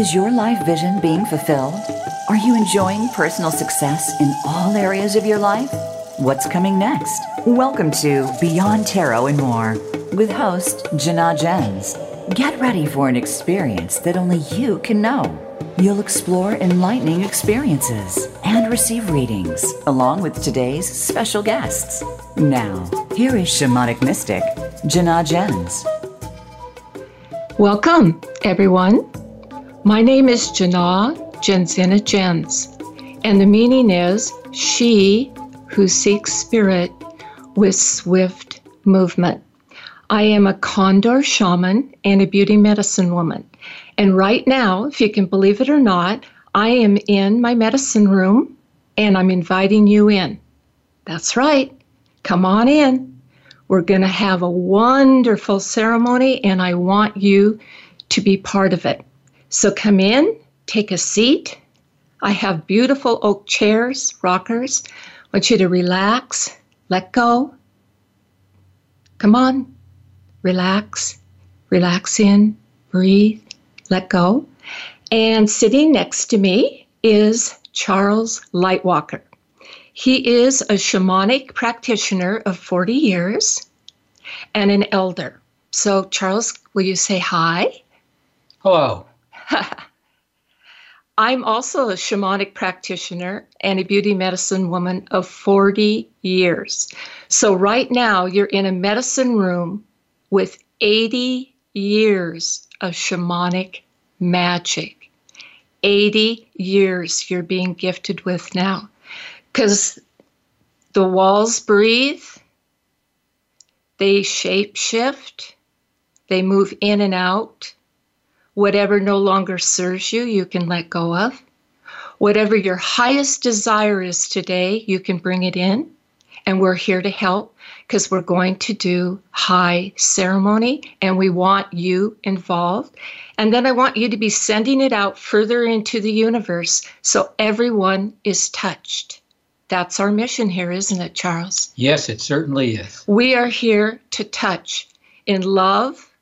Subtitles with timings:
[0.00, 1.74] Is your life vision being fulfilled?
[2.30, 5.68] Are you enjoying personal success in all areas of your life?
[6.16, 7.20] What's coming next?
[7.44, 9.76] Welcome to Beyond Tarot and More
[10.14, 11.98] with host Jana Jens.
[12.32, 15.22] Get ready for an experience that only you can know.
[15.76, 22.02] You'll explore enlightening experiences and receive readings along with today's special guests.
[22.38, 24.42] Now, here is shamanic mystic
[24.86, 25.84] Jana Jens.
[27.58, 29.19] Welcome, everyone.
[29.84, 32.68] My name is Jana Jensina Jens,
[33.24, 35.32] and the meaning is she
[35.68, 36.92] who seeks spirit
[37.56, 39.42] with swift movement.
[40.10, 43.48] I am a condor shaman and a beauty medicine woman.
[43.96, 48.08] And right now, if you can believe it or not, I am in my medicine
[48.08, 48.54] room
[48.98, 50.38] and I'm inviting you in.
[51.06, 51.72] That's right.
[52.22, 53.18] Come on in.
[53.68, 57.58] We're going to have a wonderful ceremony and I want you
[58.10, 59.06] to be part of it.
[59.50, 61.58] So come in, take a seat.
[62.22, 64.84] I have beautiful oak chairs, rockers.
[64.86, 66.56] I want you to relax,
[66.88, 67.52] let go.
[69.18, 69.74] Come on,
[70.42, 71.18] relax,
[71.68, 72.56] relax in,
[72.90, 73.42] breathe,
[73.90, 74.46] let go.
[75.10, 79.22] And sitting next to me is Charles Lightwalker.
[79.92, 83.68] He is a shamanic practitioner of 40 years
[84.54, 85.40] and an elder.
[85.72, 87.82] So, Charles, will you say hi?
[88.60, 89.06] Hello.
[91.18, 96.88] I'm also a shamanic practitioner and a beauty medicine woman of 40 years.
[97.28, 99.84] So, right now, you're in a medicine room
[100.30, 103.82] with 80 years of shamanic
[104.18, 105.10] magic.
[105.82, 108.88] 80 years you're being gifted with now.
[109.52, 109.98] Because
[110.92, 112.24] the walls breathe,
[113.98, 115.54] they shape shift,
[116.28, 117.74] they move in and out
[118.60, 121.42] Whatever no longer serves you, you can let go of.
[122.18, 125.90] Whatever your highest desire is today, you can bring it in.
[126.44, 131.72] And we're here to help because we're going to do high ceremony and we want
[131.72, 132.94] you involved.
[133.38, 137.32] And then I want you to be sending it out further into the universe so
[137.38, 139.22] everyone is touched.
[139.68, 141.72] That's our mission here, isn't it, Charles?
[141.76, 143.04] Yes, it certainly is.
[143.06, 144.86] We are here to touch
[145.24, 146.12] in love,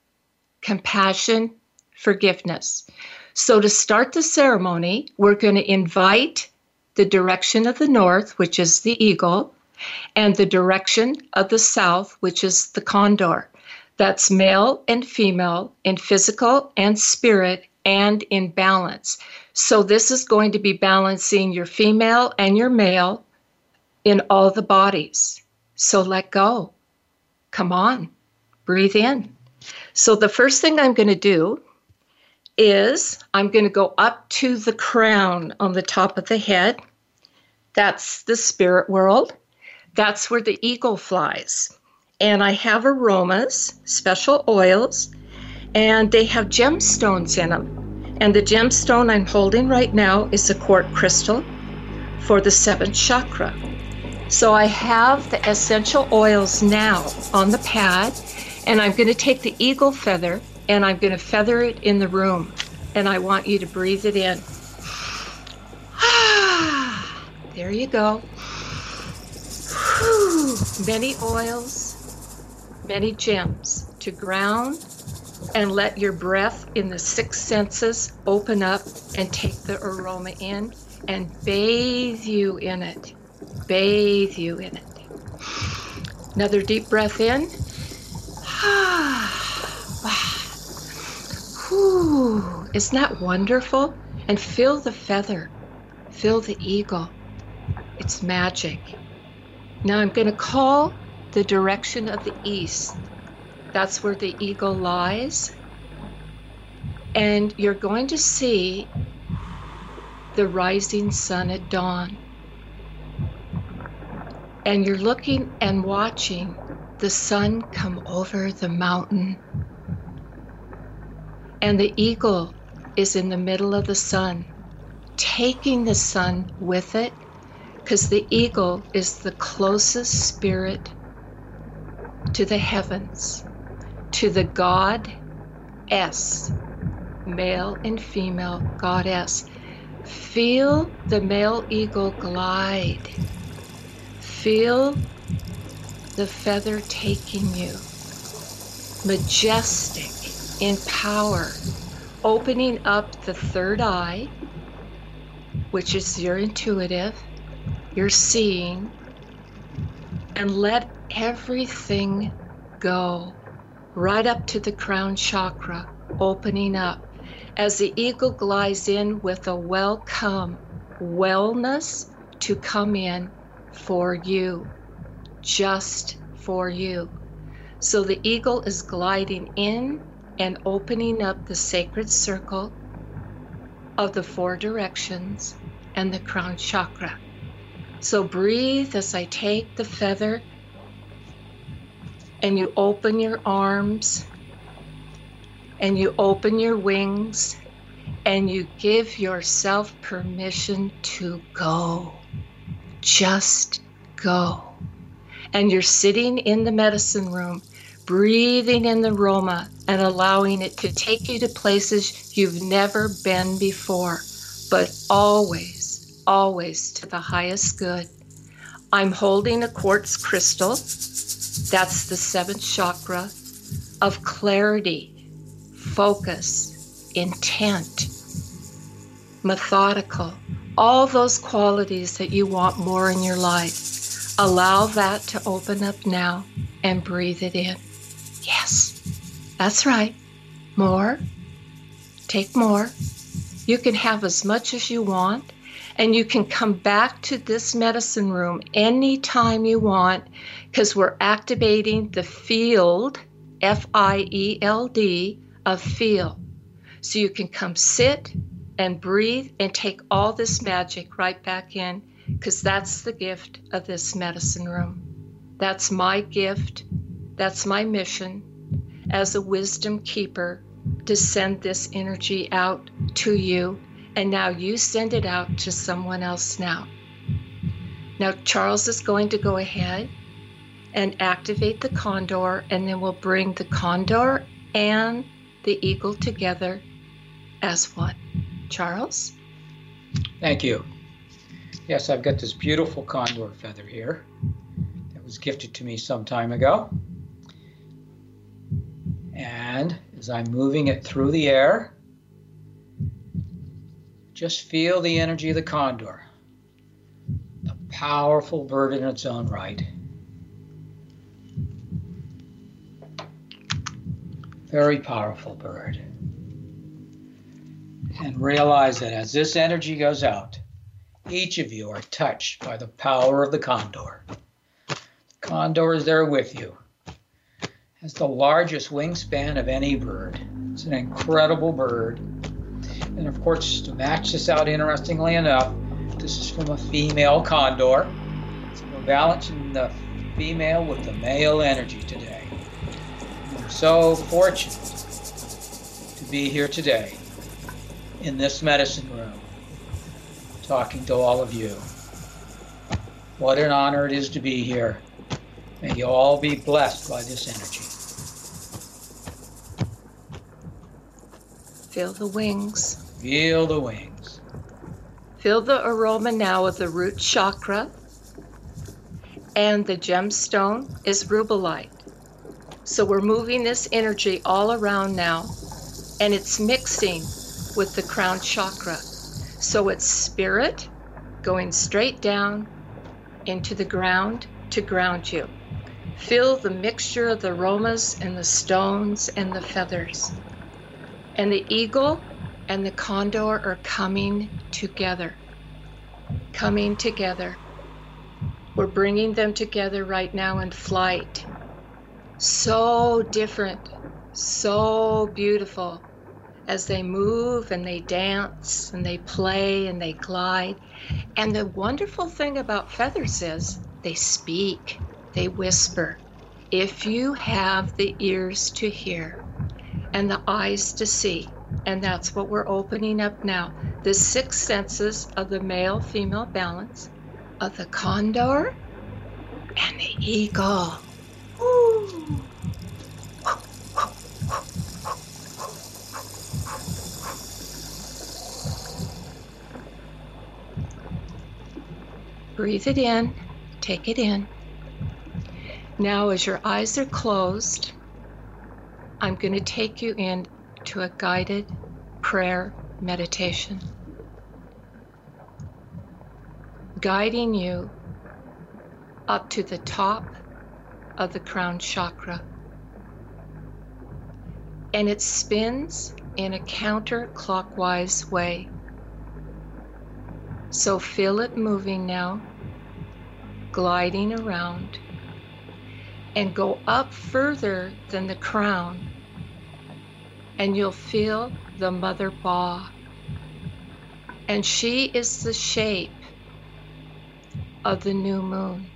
[0.60, 1.50] compassion,
[1.98, 2.88] forgiveness.
[3.34, 6.48] So, to start the ceremony, we're going to invite
[6.94, 9.52] the direction of the north, which is the eagle,
[10.14, 13.48] and the direction of the south, which is the condor.
[13.96, 19.18] That's male and female in physical and spirit and in balance.
[19.52, 23.24] So, this is going to be balancing your female and your male
[24.04, 25.42] in all the bodies.
[25.74, 26.72] So, let go.
[27.50, 28.10] Come on,
[28.66, 29.34] breathe in.
[29.94, 31.60] So, the first thing I'm going to do
[32.58, 36.80] is I'm going to go up to the crown on the top of the head.
[37.74, 39.32] That's the spirit world.
[39.94, 41.78] That's where the eagle flies.
[42.20, 45.14] And I have aromas, special oils,
[45.74, 48.16] and they have gemstones in them.
[48.20, 51.44] And the gemstone I'm holding right now is a quartz crystal
[52.20, 53.54] for the seventh chakra.
[54.28, 58.12] So I have the essential oils now on the pad,
[58.66, 61.98] and I'm going to take the eagle feather and I'm going to feather it in
[61.98, 62.52] the room.
[62.94, 64.40] And I want you to breathe it in.
[67.54, 68.22] there you go.
[70.86, 72.44] Many oils,
[72.86, 74.84] many gems to ground
[75.54, 78.82] and let your breath in the six senses open up
[79.16, 80.74] and take the aroma in
[81.06, 83.14] and bathe you in it.
[83.66, 84.84] Bathe you in it.
[86.34, 87.48] Another deep breath in.
[88.60, 89.37] Ah.
[91.68, 93.98] Whew, isn't that wonderful?
[94.28, 95.50] And feel the feather,
[96.10, 97.10] feel the eagle.
[97.98, 98.80] It's magic.
[99.84, 100.94] Now I'm going to call
[101.32, 102.96] the direction of the east.
[103.72, 105.50] That's where the eagle lies.
[107.14, 108.88] And you're going to see
[110.36, 112.18] the rising sun at dawn.
[114.64, 116.58] And you're looking and watching
[116.98, 119.40] the sun come over the mountain
[121.62, 122.54] and the eagle
[122.96, 124.46] is in the middle of the sun,
[125.16, 127.14] taking the sun with it,
[127.76, 130.92] because the eagle is the closest spirit
[132.34, 133.44] to the heavens,
[134.12, 135.12] to the God
[135.90, 136.52] S,
[137.26, 139.44] male and female goddess.
[140.04, 143.08] Feel the male eagle glide.
[144.20, 144.94] Feel
[146.16, 147.74] the feather taking you.
[149.04, 150.17] Majestic
[150.60, 151.60] in power,
[152.24, 154.28] opening up the third eye,
[155.70, 157.14] which is your intuitive,
[157.94, 158.92] your seeing,
[160.36, 162.32] and let everything
[162.80, 163.36] go
[163.94, 165.88] right up to the crown chakra,
[166.20, 167.02] opening up
[167.56, 170.58] as the eagle glides in with a welcome
[171.00, 172.06] wellness
[172.40, 173.32] to come in
[173.72, 174.70] for you,
[175.42, 177.10] just for you.
[177.80, 180.00] So the eagle is gliding in
[180.38, 182.72] and opening up the sacred circle
[183.96, 185.56] of the four directions
[185.94, 187.18] and the crown chakra.
[188.00, 190.42] So breathe as I take the feather
[192.42, 194.24] and you open your arms
[195.80, 197.56] and you open your wings
[198.24, 202.20] and you give yourself permission to go.
[203.00, 203.82] Just
[204.16, 204.76] go.
[205.52, 207.62] And you're sitting in the medicine room,
[208.08, 213.58] breathing in the aroma and allowing it to take you to places you've never been
[213.58, 214.20] before,
[214.70, 218.08] but always, always to the highest good.
[218.94, 220.70] I'm holding a quartz crystal.
[220.70, 223.28] That's the seventh chakra
[224.00, 225.28] of clarity,
[225.74, 228.08] focus, intent,
[229.42, 230.32] methodical,
[230.78, 234.34] all those qualities that you want more in your life.
[234.38, 236.46] Allow that to open up now
[236.82, 237.76] and breathe it in.
[238.48, 238.98] Yes,
[239.58, 240.14] that's right.
[240.74, 241.18] More.
[242.28, 242.88] Take more.
[243.66, 245.44] You can have as much as you want,
[245.96, 250.24] and you can come back to this medicine room anytime you want
[250.70, 253.20] because we're activating the field,
[253.60, 256.40] F I E L D, of feel.
[257.02, 258.32] So you can come sit
[258.78, 263.86] and breathe and take all this magic right back in because that's the gift of
[263.86, 265.54] this medicine room.
[265.58, 266.84] That's my gift
[267.38, 268.42] that's my mission
[269.10, 270.62] as a wisdom keeper
[271.06, 273.80] to send this energy out to you.
[274.16, 276.88] And now you send it out to someone else now.
[278.18, 280.08] Now, Charles is going to go ahead
[280.92, 284.44] and activate the condor, and then we'll bring the condor
[284.74, 285.24] and
[285.62, 286.82] the eagle together
[287.62, 288.16] as one.
[288.68, 289.32] Charles?
[290.40, 290.84] Thank you.
[291.86, 294.24] Yes, I've got this beautiful condor feather here
[295.14, 296.90] that was gifted to me some time ago.
[299.38, 301.92] And as I'm moving it through the air,
[304.34, 306.24] just feel the energy of the condor,
[307.68, 309.80] a powerful bird in its own right.
[314.64, 316.02] Very powerful bird.
[318.20, 320.58] And realize that as this energy goes out,
[321.30, 324.24] each of you are touched by the power of the condor.
[324.88, 324.96] The
[325.40, 326.76] condor is there with you
[328.02, 330.38] has the largest wingspan of any bird.
[330.72, 332.20] It's an incredible bird.
[333.16, 335.74] And of course, to match this out, interestingly enough,
[336.16, 338.08] this is from a female condor.
[338.74, 339.90] So we're balancing the
[340.36, 342.46] female with the male energy today.
[343.56, 344.78] We're so fortunate
[346.18, 347.18] to be here today
[348.22, 349.32] in this medicine room
[350.62, 351.70] talking to all of you.
[353.38, 355.00] What an honor it is to be here.
[355.82, 357.87] May you all be blessed by this energy.
[361.98, 362.94] Feel the wings.
[363.20, 364.40] Feel the wings.
[365.38, 367.90] Feel the aroma now of the root chakra.
[369.56, 371.90] And the gemstone is rubellite.
[372.84, 375.46] So we're moving this energy all around now,
[376.20, 377.22] and it's mixing
[377.74, 378.94] with the crown chakra.
[378.94, 380.88] So it's spirit
[381.42, 382.68] going straight down
[383.44, 385.48] into the ground to ground you.
[386.16, 390.30] Feel the mixture of the aromas and the stones and the feathers.
[391.38, 392.20] And the eagle
[392.68, 395.38] and the condor are coming together.
[396.52, 397.56] Coming together.
[398.74, 401.46] We're bringing them together right now in flight.
[402.38, 403.88] So different,
[404.32, 406.02] so beautiful
[406.66, 410.76] as they move and they dance and they play and they glide.
[411.36, 415.00] And the wonderful thing about feathers is they speak,
[415.34, 416.20] they whisper.
[416.70, 419.47] If you have the ears to hear,
[420.12, 421.52] and the eyes to see.
[421.86, 423.74] And that's what we're opening up now.
[424.02, 427.10] The six senses of the male female balance
[427.60, 428.74] of the condor
[429.76, 430.98] and the eagle.
[442.56, 443.34] Breathe it in,
[443.80, 444.48] take it in.
[445.98, 447.92] Now, as your eyes are closed,
[449.20, 450.46] I'm going to take you in
[450.84, 451.66] to a guided
[452.22, 453.80] prayer meditation,
[457.00, 457.90] guiding you
[459.26, 460.36] up to the top
[461.16, 462.44] of the crown chakra.
[464.94, 468.70] And it spins in a counterclockwise way.
[470.70, 472.40] So feel it moving now,
[473.72, 474.98] gliding around,
[476.36, 479.07] and go up further than the crown,
[480.58, 482.90] and you'll feel the Mother Ba.
[484.48, 486.10] And she is the shape
[487.84, 488.90] of the new moon.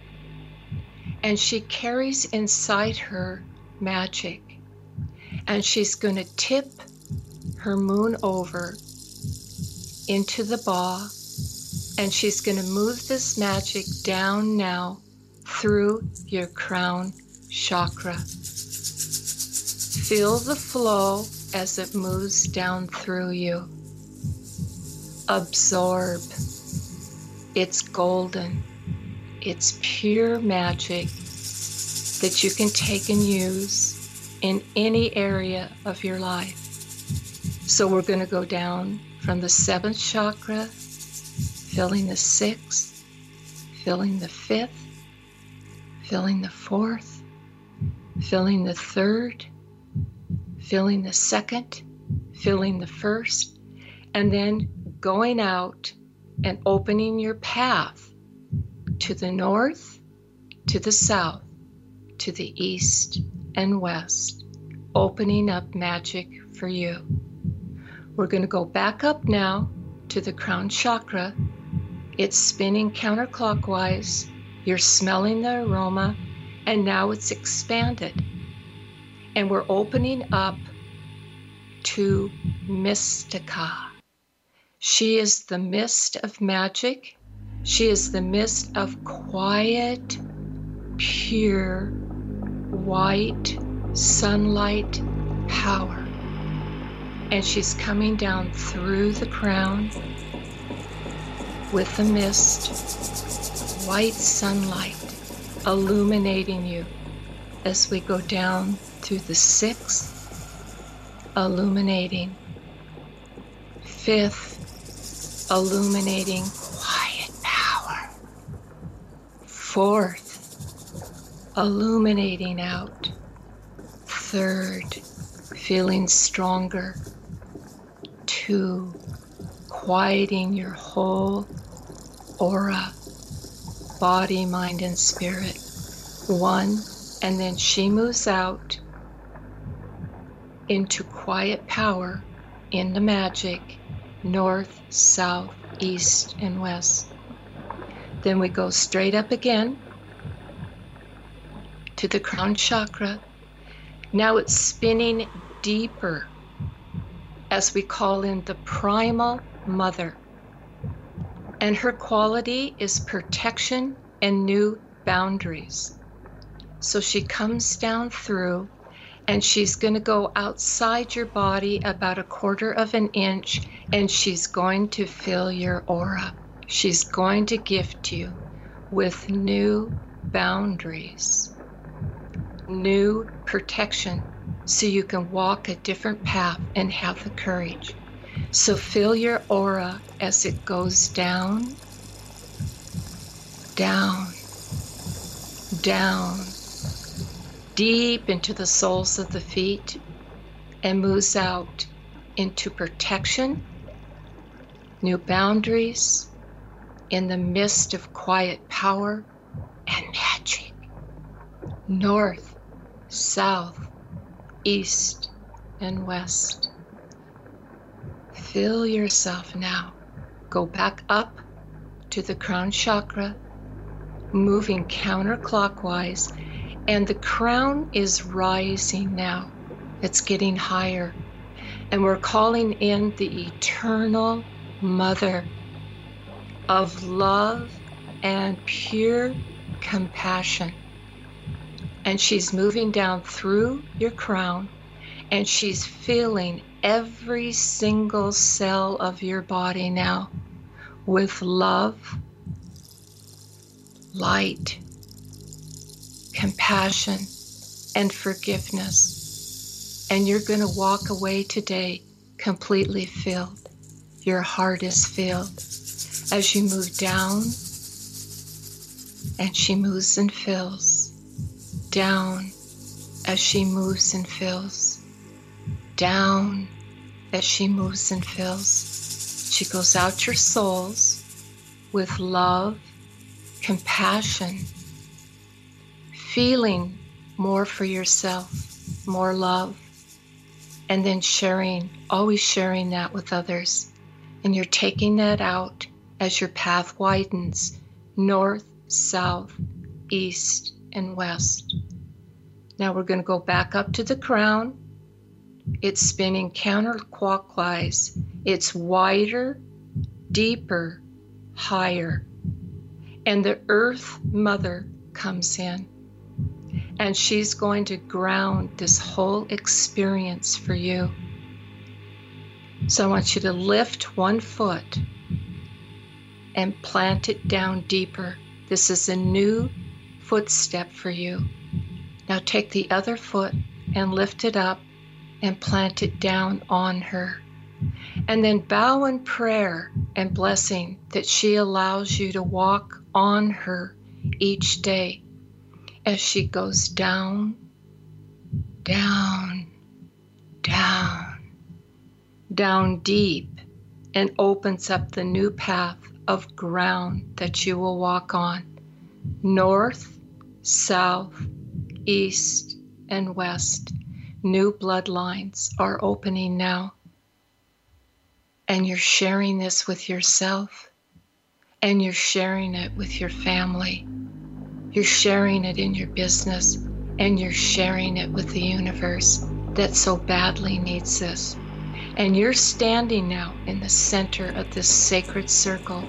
[1.23, 3.45] And she carries inside her
[3.81, 4.43] magic.
[5.47, 6.67] And she's going to tip
[7.59, 8.75] her moon over
[10.09, 11.09] into the Ba.
[12.03, 15.01] And she's going to move this magic down now
[15.47, 17.13] through your crown
[17.51, 18.15] chakra.
[20.09, 23.69] Feel the flow as it moves down through you.
[25.29, 26.21] Absorb.
[27.55, 28.63] It's golden.
[29.41, 31.09] It's pure magic
[32.21, 33.99] that you can take and use
[34.41, 36.57] in any area of your life.
[37.67, 43.05] So we're going to go down from the seventh chakra, filling the sixth,
[43.85, 44.87] filling the fifth,
[46.05, 47.23] filling the fourth,
[48.21, 49.45] filling the third,
[50.73, 51.83] filling the second,
[52.33, 53.61] filling the first,
[54.15, 54.67] and then
[55.01, 55.93] going out
[56.45, 58.11] and opening your path
[58.99, 60.01] to the north,
[60.67, 61.43] to the south,
[62.17, 63.21] to the east
[63.55, 64.47] and west,
[64.95, 66.97] opening up magic for you.
[68.17, 69.69] We're going to go back up now
[70.09, 71.35] to the crown chakra.
[72.17, 74.27] It's spinning counterclockwise.
[74.65, 76.17] You're smelling the aroma,
[76.65, 78.25] and now it's expanded
[79.35, 80.57] and we're opening up
[81.83, 82.31] to
[82.69, 83.71] Mystica.
[84.79, 87.17] She is the mist of magic.
[87.63, 90.19] She is the mist of quiet,
[90.99, 91.87] pure,
[92.71, 93.59] white
[93.93, 95.01] sunlight
[95.49, 96.07] power.
[97.31, 99.91] And she's coming down through the crown
[101.73, 104.97] with the mist, white sunlight
[105.67, 106.85] illuminating you
[107.65, 108.77] as we go down
[109.13, 110.09] through the sixth,
[111.37, 112.35] illuminating,
[113.85, 118.09] fifth, illuminating quiet power,
[119.45, 123.13] fourth, illuminating out,
[124.07, 124.95] third,
[125.59, 126.97] feeling stronger,
[128.25, 128.95] two,
[129.69, 131.47] quieting your whole
[132.39, 132.95] aura,
[134.01, 135.61] body, mind, and spirit,
[136.29, 136.79] one,
[137.21, 138.79] and then she moves out
[140.69, 142.25] into quiet power
[142.71, 143.81] in the magic
[144.23, 147.09] north, south, east, and west.
[148.23, 149.79] Then we go straight up again
[151.97, 153.21] to the crown chakra.
[154.13, 156.29] Now it's spinning deeper
[157.51, 160.17] as we call in the primal mother.
[161.61, 165.97] And her quality is protection and new boundaries.
[166.81, 168.69] So she comes down through
[169.29, 173.61] and she's going to go outside your body about a quarter of an inch
[173.93, 176.35] and she's going to fill your aura.
[176.67, 178.33] She's going to gift you
[178.91, 179.93] with new
[180.25, 181.51] boundaries,
[182.69, 184.23] new protection,
[184.65, 187.95] so you can walk a different path and have the courage.
[188.51, 191.77] So fill your aura as it goes down,
[193.77, 194.27] down,
[195.83, 196.52] down
[197.75, 199.97] deep into the soles of the feet
[200.83, 201.87] and moves out
[202.37, 203.65] into protection,
[205.01, 206.29] new boundaries,
[207.11, 209.25] in the midst of quiet power
[209.87, 210.75] and magic.
[211.87, 212.57] North,
[213.09, 213.79] south,
[214.65, 215.31] east,
[215.81, 216.71] and west.
[218.33, 219.95] Feel yourself now.
[220.51, 221.39] Go back up
[222.11, 223.37] to the crown chakra,
[224.33, 226.33] moving counterclockwise
[226.89, 229.51] and the crown is rising now.
[230.03, 231.15] It's getting higher.
[231.91, 234.45] And we're calling in the eternal
[234.81, 235.45] mother
[236.69, 237.71] of love
[238.23, 239.35] and pure
[239.81, 240.73] compassion.
[242.05, 244.69] And she's moving down through your crown
[245.31, 250.31] and she's filling every single cell of your body now
[251.07, 252.17] with love,
[254.15, 254.79] light,
[256.33, 257.27] compassion,
[257.95, 260.09] and forgiveness.
[260.11, 262.03] And you're going to walk away today
[262.39, 263.59] completely filled.
[264.21, 265.59] Your heart is filled.
[266.33, 267.43] As you move down,
[269.39, 271.11] and she moves and fills.
[271.91, 272.51] Down
[273.27, 275.01] as she moves and fills.
[275.97, 276.69] Down
[277.33, 279.51] as she moves and fills.
[279.53, 281.23] She goes out your souls
[281.93, 282.79] with love,
[283.61, 284.61] compassion,
[286.33, 286.99] feeling
[287.37, 288.51] more for yourself,
[289.07, 289.77] more love,
[290.89, 293.93] and then sharing, always sharing that with others.
[294.43, 295.87] And you're taking that out
[296.21, 297.79] as your path widens
[298.17, 299.53] north, south,
[300.11, 301.77] east, and west.
[302.79, 304.79] Now we're going to go back up to the crown.
[305.83, 308.19] It's spinning counterclockwise.
[308.47, 309.61] It's wider,
[310.31, 311.03] deeper,
[311.55, 312.25] higher.
[313.27, 315.92] And the Earth Mother comes in.
[317.03, 321.11] And she's going to ground this whole experience for you.
[322.87, 325.01] So I want you to lift one foot
[326.55, 328.39] and plant it down deeper.
[328.69, 329.69] This is a new
[330.21, 331.45] footstep for you.
[332.29, 333.53] Now take the other foot
[333.97, 334.81] and lift it up
[335.43, 337.43] and plant it down on her.
[338.29, 343.97] And then bow in prayer and blessing that she allows you to walk on her
[344.39, 345.22] each day
[346.05, 347.57] as she goes down,
[348.83, 349.71] down,
[350.63, 351.53] down,
[352.55, 353.61] down deep
[354.15, 358.73] and opens up the new path of ground that you will walk on
[359.43, 360.19] north,
[360.63, 361.35] south,
[362.07, 362.77] east,
[363.09, 363.93] and west.
[364.43, 366.95] New bloodlines are opening now.
[368.67, 370.91] And you're sharing this with yourself,
[371.81, 374.07] and you're sharing it with your family.
[374.93, 376.77] You're sharing it in your business,
[377.19, 381.57] and you're sharing it with the universe that so badly needs this.
[382.19, 386.05] And you're standing now in the center of this sacred circle,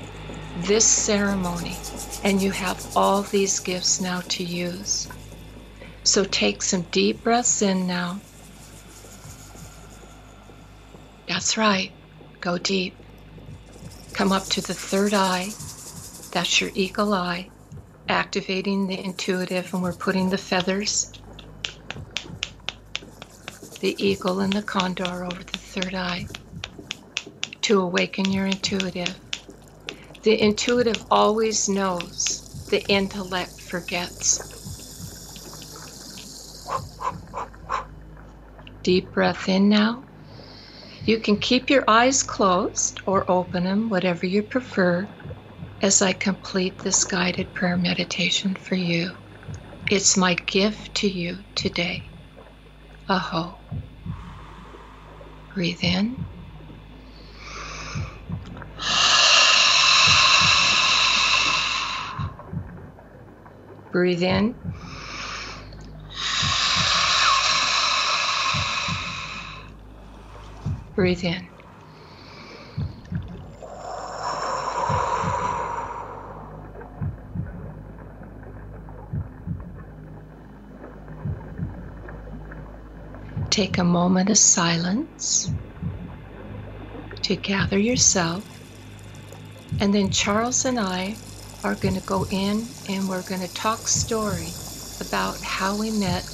[0.64, 1.78] this ceremony,
[2.26, 5.08] and you have all these gifts now to use.
[6.04, 8.20] So take some deep breaths in now.
[11.30, 11.94] That's right.
[12.42, 12.96] Go deep.
[14.12, 15.52] Come up to the third eye.
[16.32, 17.50] That's your eagle eye.
[18.10, 21.12] Activating the intuitive, and we're putting the feathers,
[23.80, 26.26] the eagle and the condor over the third eye
[27.62, 29.18] to awaken your intuitive.
[30.24, 34.40] The intuitive always knows, the intellect forgets.
[38.84, 40.04] Deep breath in now.
[41.06, 45.08] You can keep your eyes closed or open them, whatever you prefer,
[45.84, 49.12] as I complete this guided prayer meditation for you.
[49.92, 52.10] It's my gift to you today.
[53.10, 53.60] Aho.
[55.54, 56.26] Breathe in.
[63.92, 64.56] Breathe in.
[70.96, 71.53] Breathe in.
[83.54, 85.48] Take a moment of silence
[87.22, 88.44] to gather yourself.
[89.80, 91.20] And then Charles and I
[91.64, 94.56] are going to go in and we're going to talk story
[95.00, 96.26] about how we met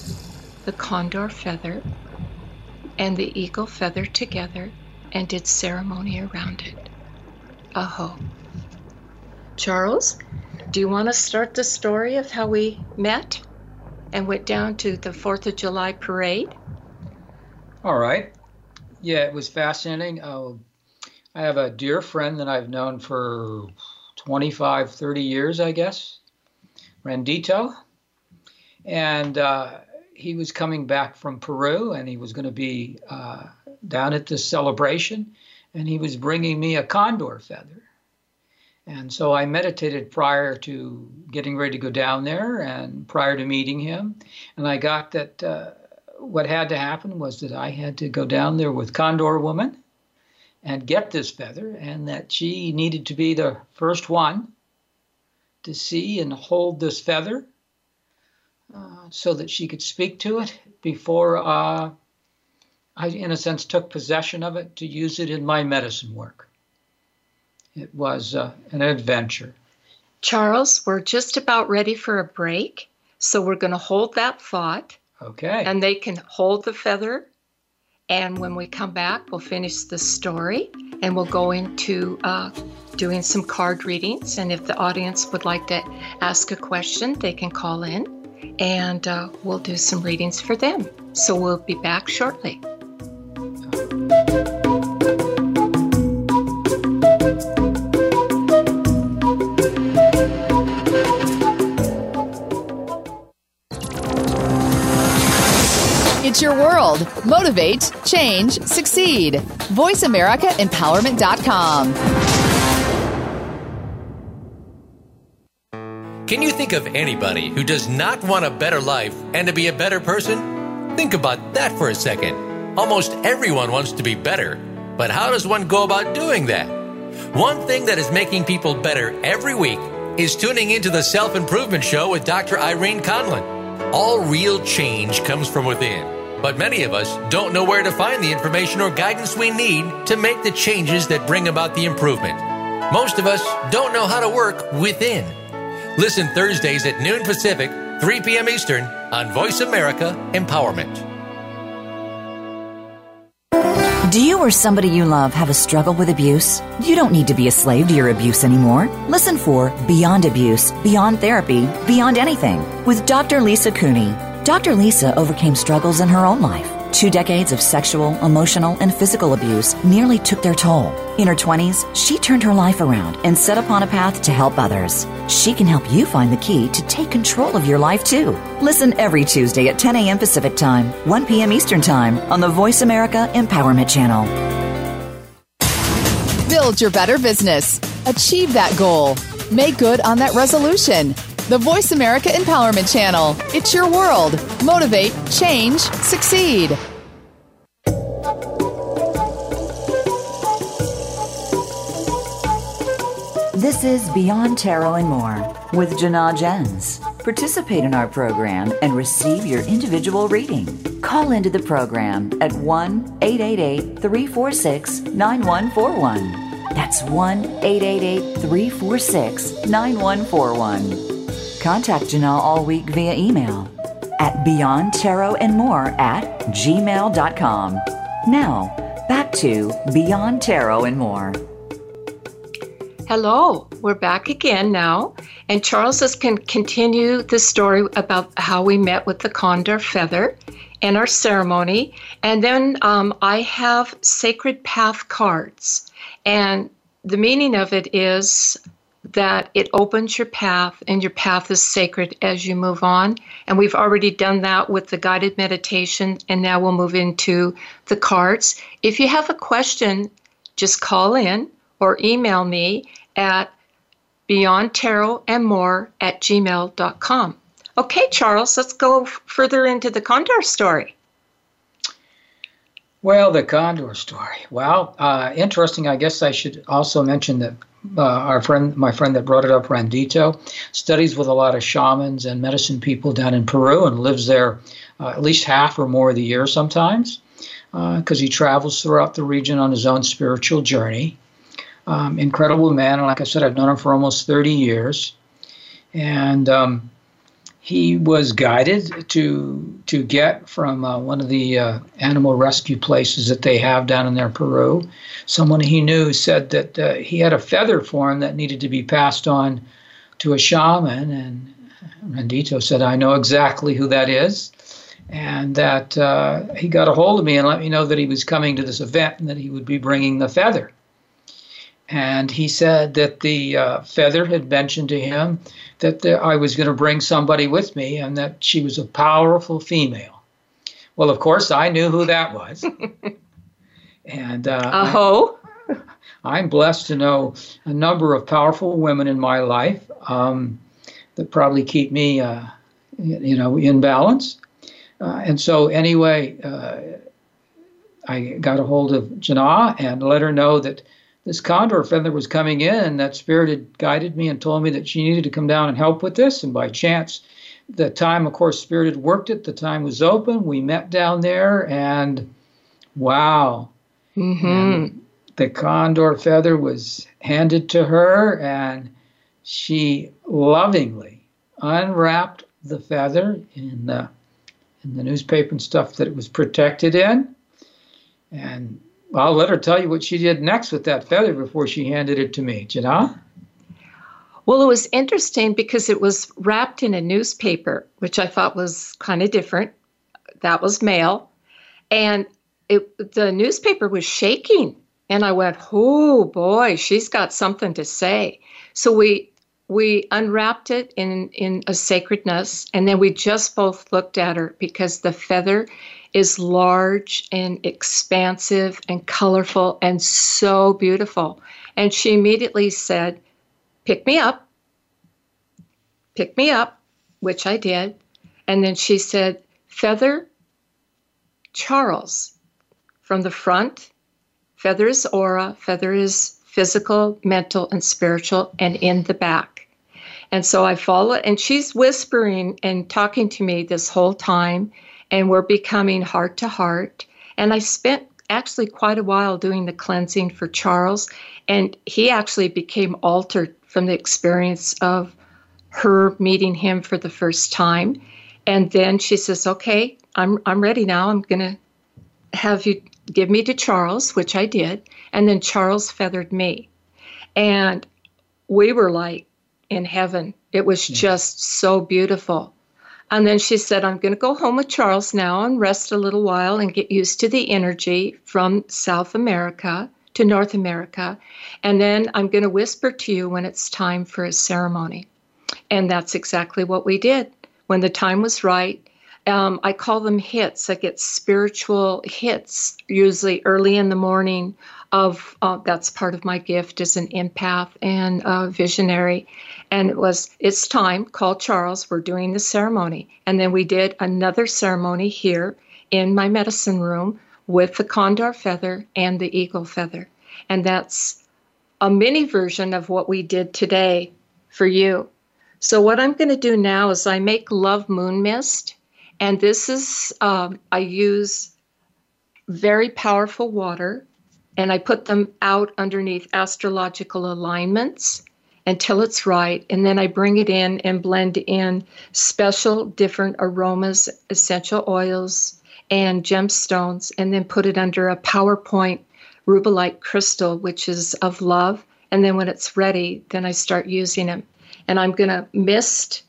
[0.63, 1.83] the condor feather
[2.97, 4.71] and the eagle feather together
[5.11, 6.89] and did ceremony around it.
[7.75, 8.17] Aho.
[9.57, 10.17] Charles,
[10.71, 13.41] do you want to start the story of how we met
[14.13, 16.55] and went down to the 4th of July parade?
[17.83, 18.33] All right.
[19.01, 20.21] Yeah, it was fascinating.
[20.21, 20.53] Uh,
[21.33, 23.67] I have a dear friend that I've known for
[24.17, 26.19] 25, 30 years, I guess,
[27.05, 27.73] Rendito.
[28.85, 29.79] And uh,
[30.13, 33.43] he was coming back from Peru and he was going to be uh,
[33.87, 35.33] down at this celebration
[35.73, 37.83] and he was bringing me a condor feather.
[38.87, 43.45] And so I meditated prior to getting ready to go down there and prior to
[43.45, 44.15] meeting him.
[44.57, 45.71] And I got that uh,
[46.19, 49.77] what had to happen was that I had to go down there with Condor Woman
[50.63, 54.51] and get this feather, and that she needed to be the first one
[55.63, 57.45] to see and hold this feather
[58.75, 61.89] uh, so that she could speak to it before uh,
[62.95, 66.49] I, in a sense, took possession of it to use it in my medicine work.
[67.75, 69.55] It was uh, an adventure.
[70.21, 74.97] Charles, we're just about ready for a break, so we're going to hold that thought.
[75.21, 75.63] Okay.
[75.65, 77.27] And they can hold the feather
[78.09, 80.69] And when we come back, we'll finish the story
[81.01, 82.51] and we'll go into uh,
[82.97, 84.37] doing some card readings.
[84.37, 85.81] And if the audience would like to
[86.21, 88.05] ask a question, they can call in
[88.59, 90.87] and uh, we'll do some readings for them.
[91.13, 92.61] So we'll be back shortly.
[106.99, 107.25] World.
[107.25, 109.33] Motivate, change, succeed.
[109.73, 111.93] VoiceAmericaEmpowerment.com.
[116.27, 119.65] Can you think of anybody who does not want a better life and to be
[119.67, 120.95] a better person?
[120.95, 122.35] Think about that for a second.
[122.77, 124.59] Almost everyone wants to be better,
[124.95, 126.67] but how does one go about doing that?
[127.35, 129.79] One thing that is making people better every week
[130.19, 132.59] is tuning into the Self Improvement Show with Dr.
[132.59, 133.41] Irene Conlon.
[133.91, 136.05] All real change comes from within,
[136.41, 139.85] but many of us don't know where to find the information or guidance we need
[140.07, 142.37] to make the changes that bring about the improvement.
[142.93, 145.25] Most of us don't know how to work within.
[145.97, 147.69] Listen Thursdays at noon Pacific,
[148.01, 148.49] 3 p.m.
[148.49, 151.09] Eastern on Voice America Empowerment.
[154.11, 156.63] Do you or somebody you love have a struggle with abuse?
[156.81, 158.87] You don't need to be a slave to your abuse anymore.
[159.07, 163.39] Listen for Beyond Abuse, Beyond Therapy, Beyond Anything with Dr.
[163.39, 164.28] Lisa Cooney.
[164.43, 164.73] Dr.
[164.75, 166.71] Lisa overcame struggles in her own life.
[166.91, 170.91] Two decades of sexual, emotional, and physical abuse nearly took their toll.
[171.17, 174.57] In her 20s, she turned her life around and set upon a path to help
[174.57, 175.05] others.
[175.27, 178.31] She can help you find the key to take control of your life too.
[178.61, 180.17] Listen every Tuesday at 10 a.m.
[180.17, 181.51] Pacific Time, 1 p.m.
[181.51, 184.25] Eastern Time on the Voice America Empowerment Channel.
[186.49, 187.79] Build your better business.
[188.07, 189.15] Achieve that goal.
[189.51, 191.13] Make good on that resolution.
[191.49, 193.35] The Voice America Empowerment Channel.
[193.55, 194.33] It's your world.
[194.63, 196.69] Motivate, change, succeed.
[203.55, 206.99] This is Beyond Tarot and More with Jana Jens.
[207.23, 210.67] Participate in our program and receive your individual reading.
[211.01, 216.75] Call into the program at 1 888 346 9141.
[216.75, 221.08] That's 1 888 346 9141.
[221.59, 223.69] Contact Janelle all week via email
[224.19, 227.79] at Beyond Tarot and More at gmail.com.
[228.27, 228.75] Now,
[229.09, 231.33] back to Beyond Tarot and More.
[233.07, 235.15] Hello, we're back again now,
[235.49, 240.37] and Charles is can continue the story about how we met with the condor feather
[240.81, 241.93] and our ceremony,
[242.23, 245.91] and then um, I have sacred path cards,
[246.25, 246.69] and
[247.03, 248.57] the meaning of it is
[249.13, 253.15] that it opens your path, and your path is sacred as you move on.
[253.47, 257.97] And we've already done that with the guided meditation, and now we'll move into the
[257.97, 258.61] cards.
[258.83, 260.11] If you have a question,
[260.55, 263.51] just call in or email me at
[264.29, 267.37] beyondtarotandmore at gmail.com.
[267.77, 270.95] Okay, Charles, let's go further into the condor story.
[273.01, 274.45] Well, the condor story.
[274.49, 275.87] Well, uh, interesting.
[275.87, 277.53] I guess I should also mention that
[277.97, 280.37] uh, our friend, my friend that brought it up, Randito,
[280.73, 284.59] studies with a lot of shamans and medicine people down in Peru and lives there
[284.99, 287.21] uh, at least half or more of the year sometimes
[287.71, 291.17] because uh, he travels throughout the region on his own spiritual journey.
[291.87, 292.99] Um, incredible man.
[292.99, 295.13] And like I said, I've known him for almost 30 years.
[295.93, 296.89] And um,
[297.61, 303.27] he was guided to to get from uh, one of the uh, animal rescue places
[303.27, 304.81] that they have down in there, Peru.
[305.25, 308.69] Someone he knew said that uh, he had a feather for him that needed to
[308.69, 309.61] be passed on
[310.19, 311.11] to a shaman.
[311.11, 311.53] And
[312.07, 314.51] Rendito said, I know exactly who that is.
[315.09, 318.05] And that uh, he got a hold of me and let me know that he
[318.05, 320.71] was coming to this event and that he would be bringing the feather
[321.89, 325.39] and he said that the uh, feather had mentioned to him
[325.79, 328.85] that the, I was going to bring somebody with me and that she was a
[328.85, 330.21] powerful female.
[330.95, 332.63] Well, of course, I knew who that was.
[334.05, 335.39] and uh, oh,
[336.23, 337.33] I'm blessed to know
[337.65, 340.59] a number of powerful women in my life um,
[341.15, 342.43] that probably keep me, uh,
[342.99, 344.39] you know, in balance.
[345.01, 346.81] Uh, and so, anyway, uh,
[348.07, 350.81] I got a hold of Jana and let her know that
[351.29, 354.71] this condor feather was coming in, and that spirit had guided me and told me
[354.71, 356.41] that she needed to come down and help with this.
[356.41, 357.21] And by chance,
[357.69, 359.43] the time, of course, spirit had worked it.
[359.43, 360.43] The time was open.
[360.43, 362.33] We met down there, and
[362.95, 363.69] wow.
[364.17, 364.47] Mm-hmm.
[364.47, 368.89] And the condor feather was handed to her, and
[369.43, 371.27] she lovingly
[371.61, 374.09] unwrapped the feather in the
[374.83, 377.35] in the newspaper and stuff that it was protected in
[378.31, 378.81] And
[379.15, 382.19] I'll let her tell you what she did next with that feather before she handed
[382.19, 382.65] it to me.
[382.65, 383.21] Jana?
[384.45, 388.93] Well, it was interesting because it was wrapped in a newspaper, which I thought was
[388.99, 389.71] kind of different.
[390.41, 391.29] That was mail.
[391.91, 392.25] And
[392.67, 394.75] it, the newspaper was shaking.
[395.09, 398.39] And I went, oh boy, she's got something to say.
[398.73, 399.31] So we
[399.67, 404.55] we unwrapped it in in a sacredness and then we just both looked at her
[404.59, 405.67] because the feather
[406.13, 411.41] is large and expansive and colorful and so beautiful.
[411.75, 413.19] And she immediately said
[413.85, 414.47] pick me up.
[416.15, 416.79] Pick me up
[417.19, 417.95] which i did.
[418.47, 420.27] And then she said feather
[421.53, 422.33] charles
[423.01, 423.89] from the front.
[424.55, 425.55] Feather is aura.
[425.59, 429.67] Feather is physical, mental, and spiritual, and in the back.
[430.31, 434.71] And so I follow, and she's whispering and talking to me this whole time,
[435.11, 437.05] and we're becoming heart to heart.
[437.37, 441.09] And I spent actually quite a while doing the cleansing for Charles,
[441.47, 445.15] and he actually became altered from the experience of
[445.69, 448.01] her meeting him for the first time.
[448.45, 451.09] And then she says, Okay, I'm, I'm ready now.
[451.09, 451.57] I'm going to
[452.33, 456.69] have you give me to Charles, which I did, and then Charles feathered me.
[457.35, 457.85] And
[458.47, 459.25] we were like
[459.69, 460.33] in heaven.
[460.51, 460.93] It was hmm.
[460.93, 462.53] just so beautiful.
[463.11, 465.97] And then she said, I'm going to go home with Charles now and rest a
[465.97, 471.17] little while and get used to the energy from South America to North America.
[471.63, 475.07] And then I'm going to whisper to you when it's time for a ceremony.
[475.71, 477.31] And that's exactly what we did.
[477.67, 478.85] When the time was right,
[479.27, 480.69] um, I call them hits.
[480.69, 484.55] I get spiritual hits usually early in the morning.
[484.91, 489.27] Of uh, that's part of my gift as an empath and a visionary,
[489.71, 491.05] and it was it's time.
[491.05, 491.89] Call Charles.
[491.89, 495.55] We're doing the ceremony, and then we did another ceremony here
[495.91, 500.07] in my medicine room with the condor feather and the eagle feather,
[500.49, 501.23] and that's
[501.81, 504.11] a mini version of what we did today
[504.49, 505.09] for you.
[505.59, 508.75] So what I'm going to do now is I make love moon mist
[509.19, 511.51] and this is, um, I use
[512.47, 514.05] very powerful water
[514.57, 518.23] and I put them out underneath astrological alignments
[518.69, 519.65] until it's right.
[519.71, 526.23] And then I bring it in and blend in special different aromas, essential oils, and
[526.23, 528.99] gemstones, and then put it under a PowerPoint
[529.47, 531.83] rubellite crystal, which is of love.
[532.11, 534.43] And then when it's ready, then I start using it.
[534.87, 536.21] And I'm going to mist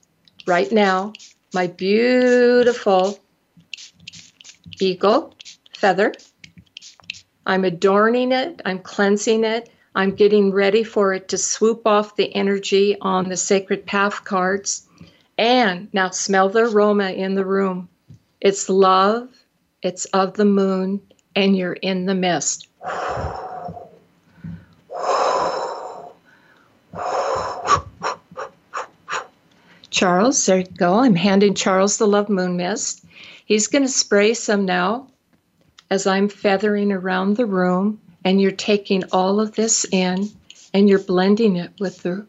[0.46, 1.12] right now
[1.52, 3.18] my beautiful
[4.80, 5.34] eagle
[5.76, 6.14] feather.
[7.44, 12.34] I'm adorning it, I'm cleansing it, I'm getting ready for it to swoop off the
[12.34, 14.86] energy on the sacred path cards.
[15.36, 17.88] And now smell the aroma in the room.
[18.40, 19.28] It's love,
[19.82, 21.00] it's of the moon,
[21.34, 22.68] and you're in the mist.
[29.90, 31.00] Charles, there you go.
[31.00, 33.04] I'm handing Charles the Love Moon Mist.
[33.44, 35.08] He's going to spray some now
[35.90, 40.28] as I'm feathering around the room, and you're taking all of this in
[40.72, 42.26] and you're blending it with the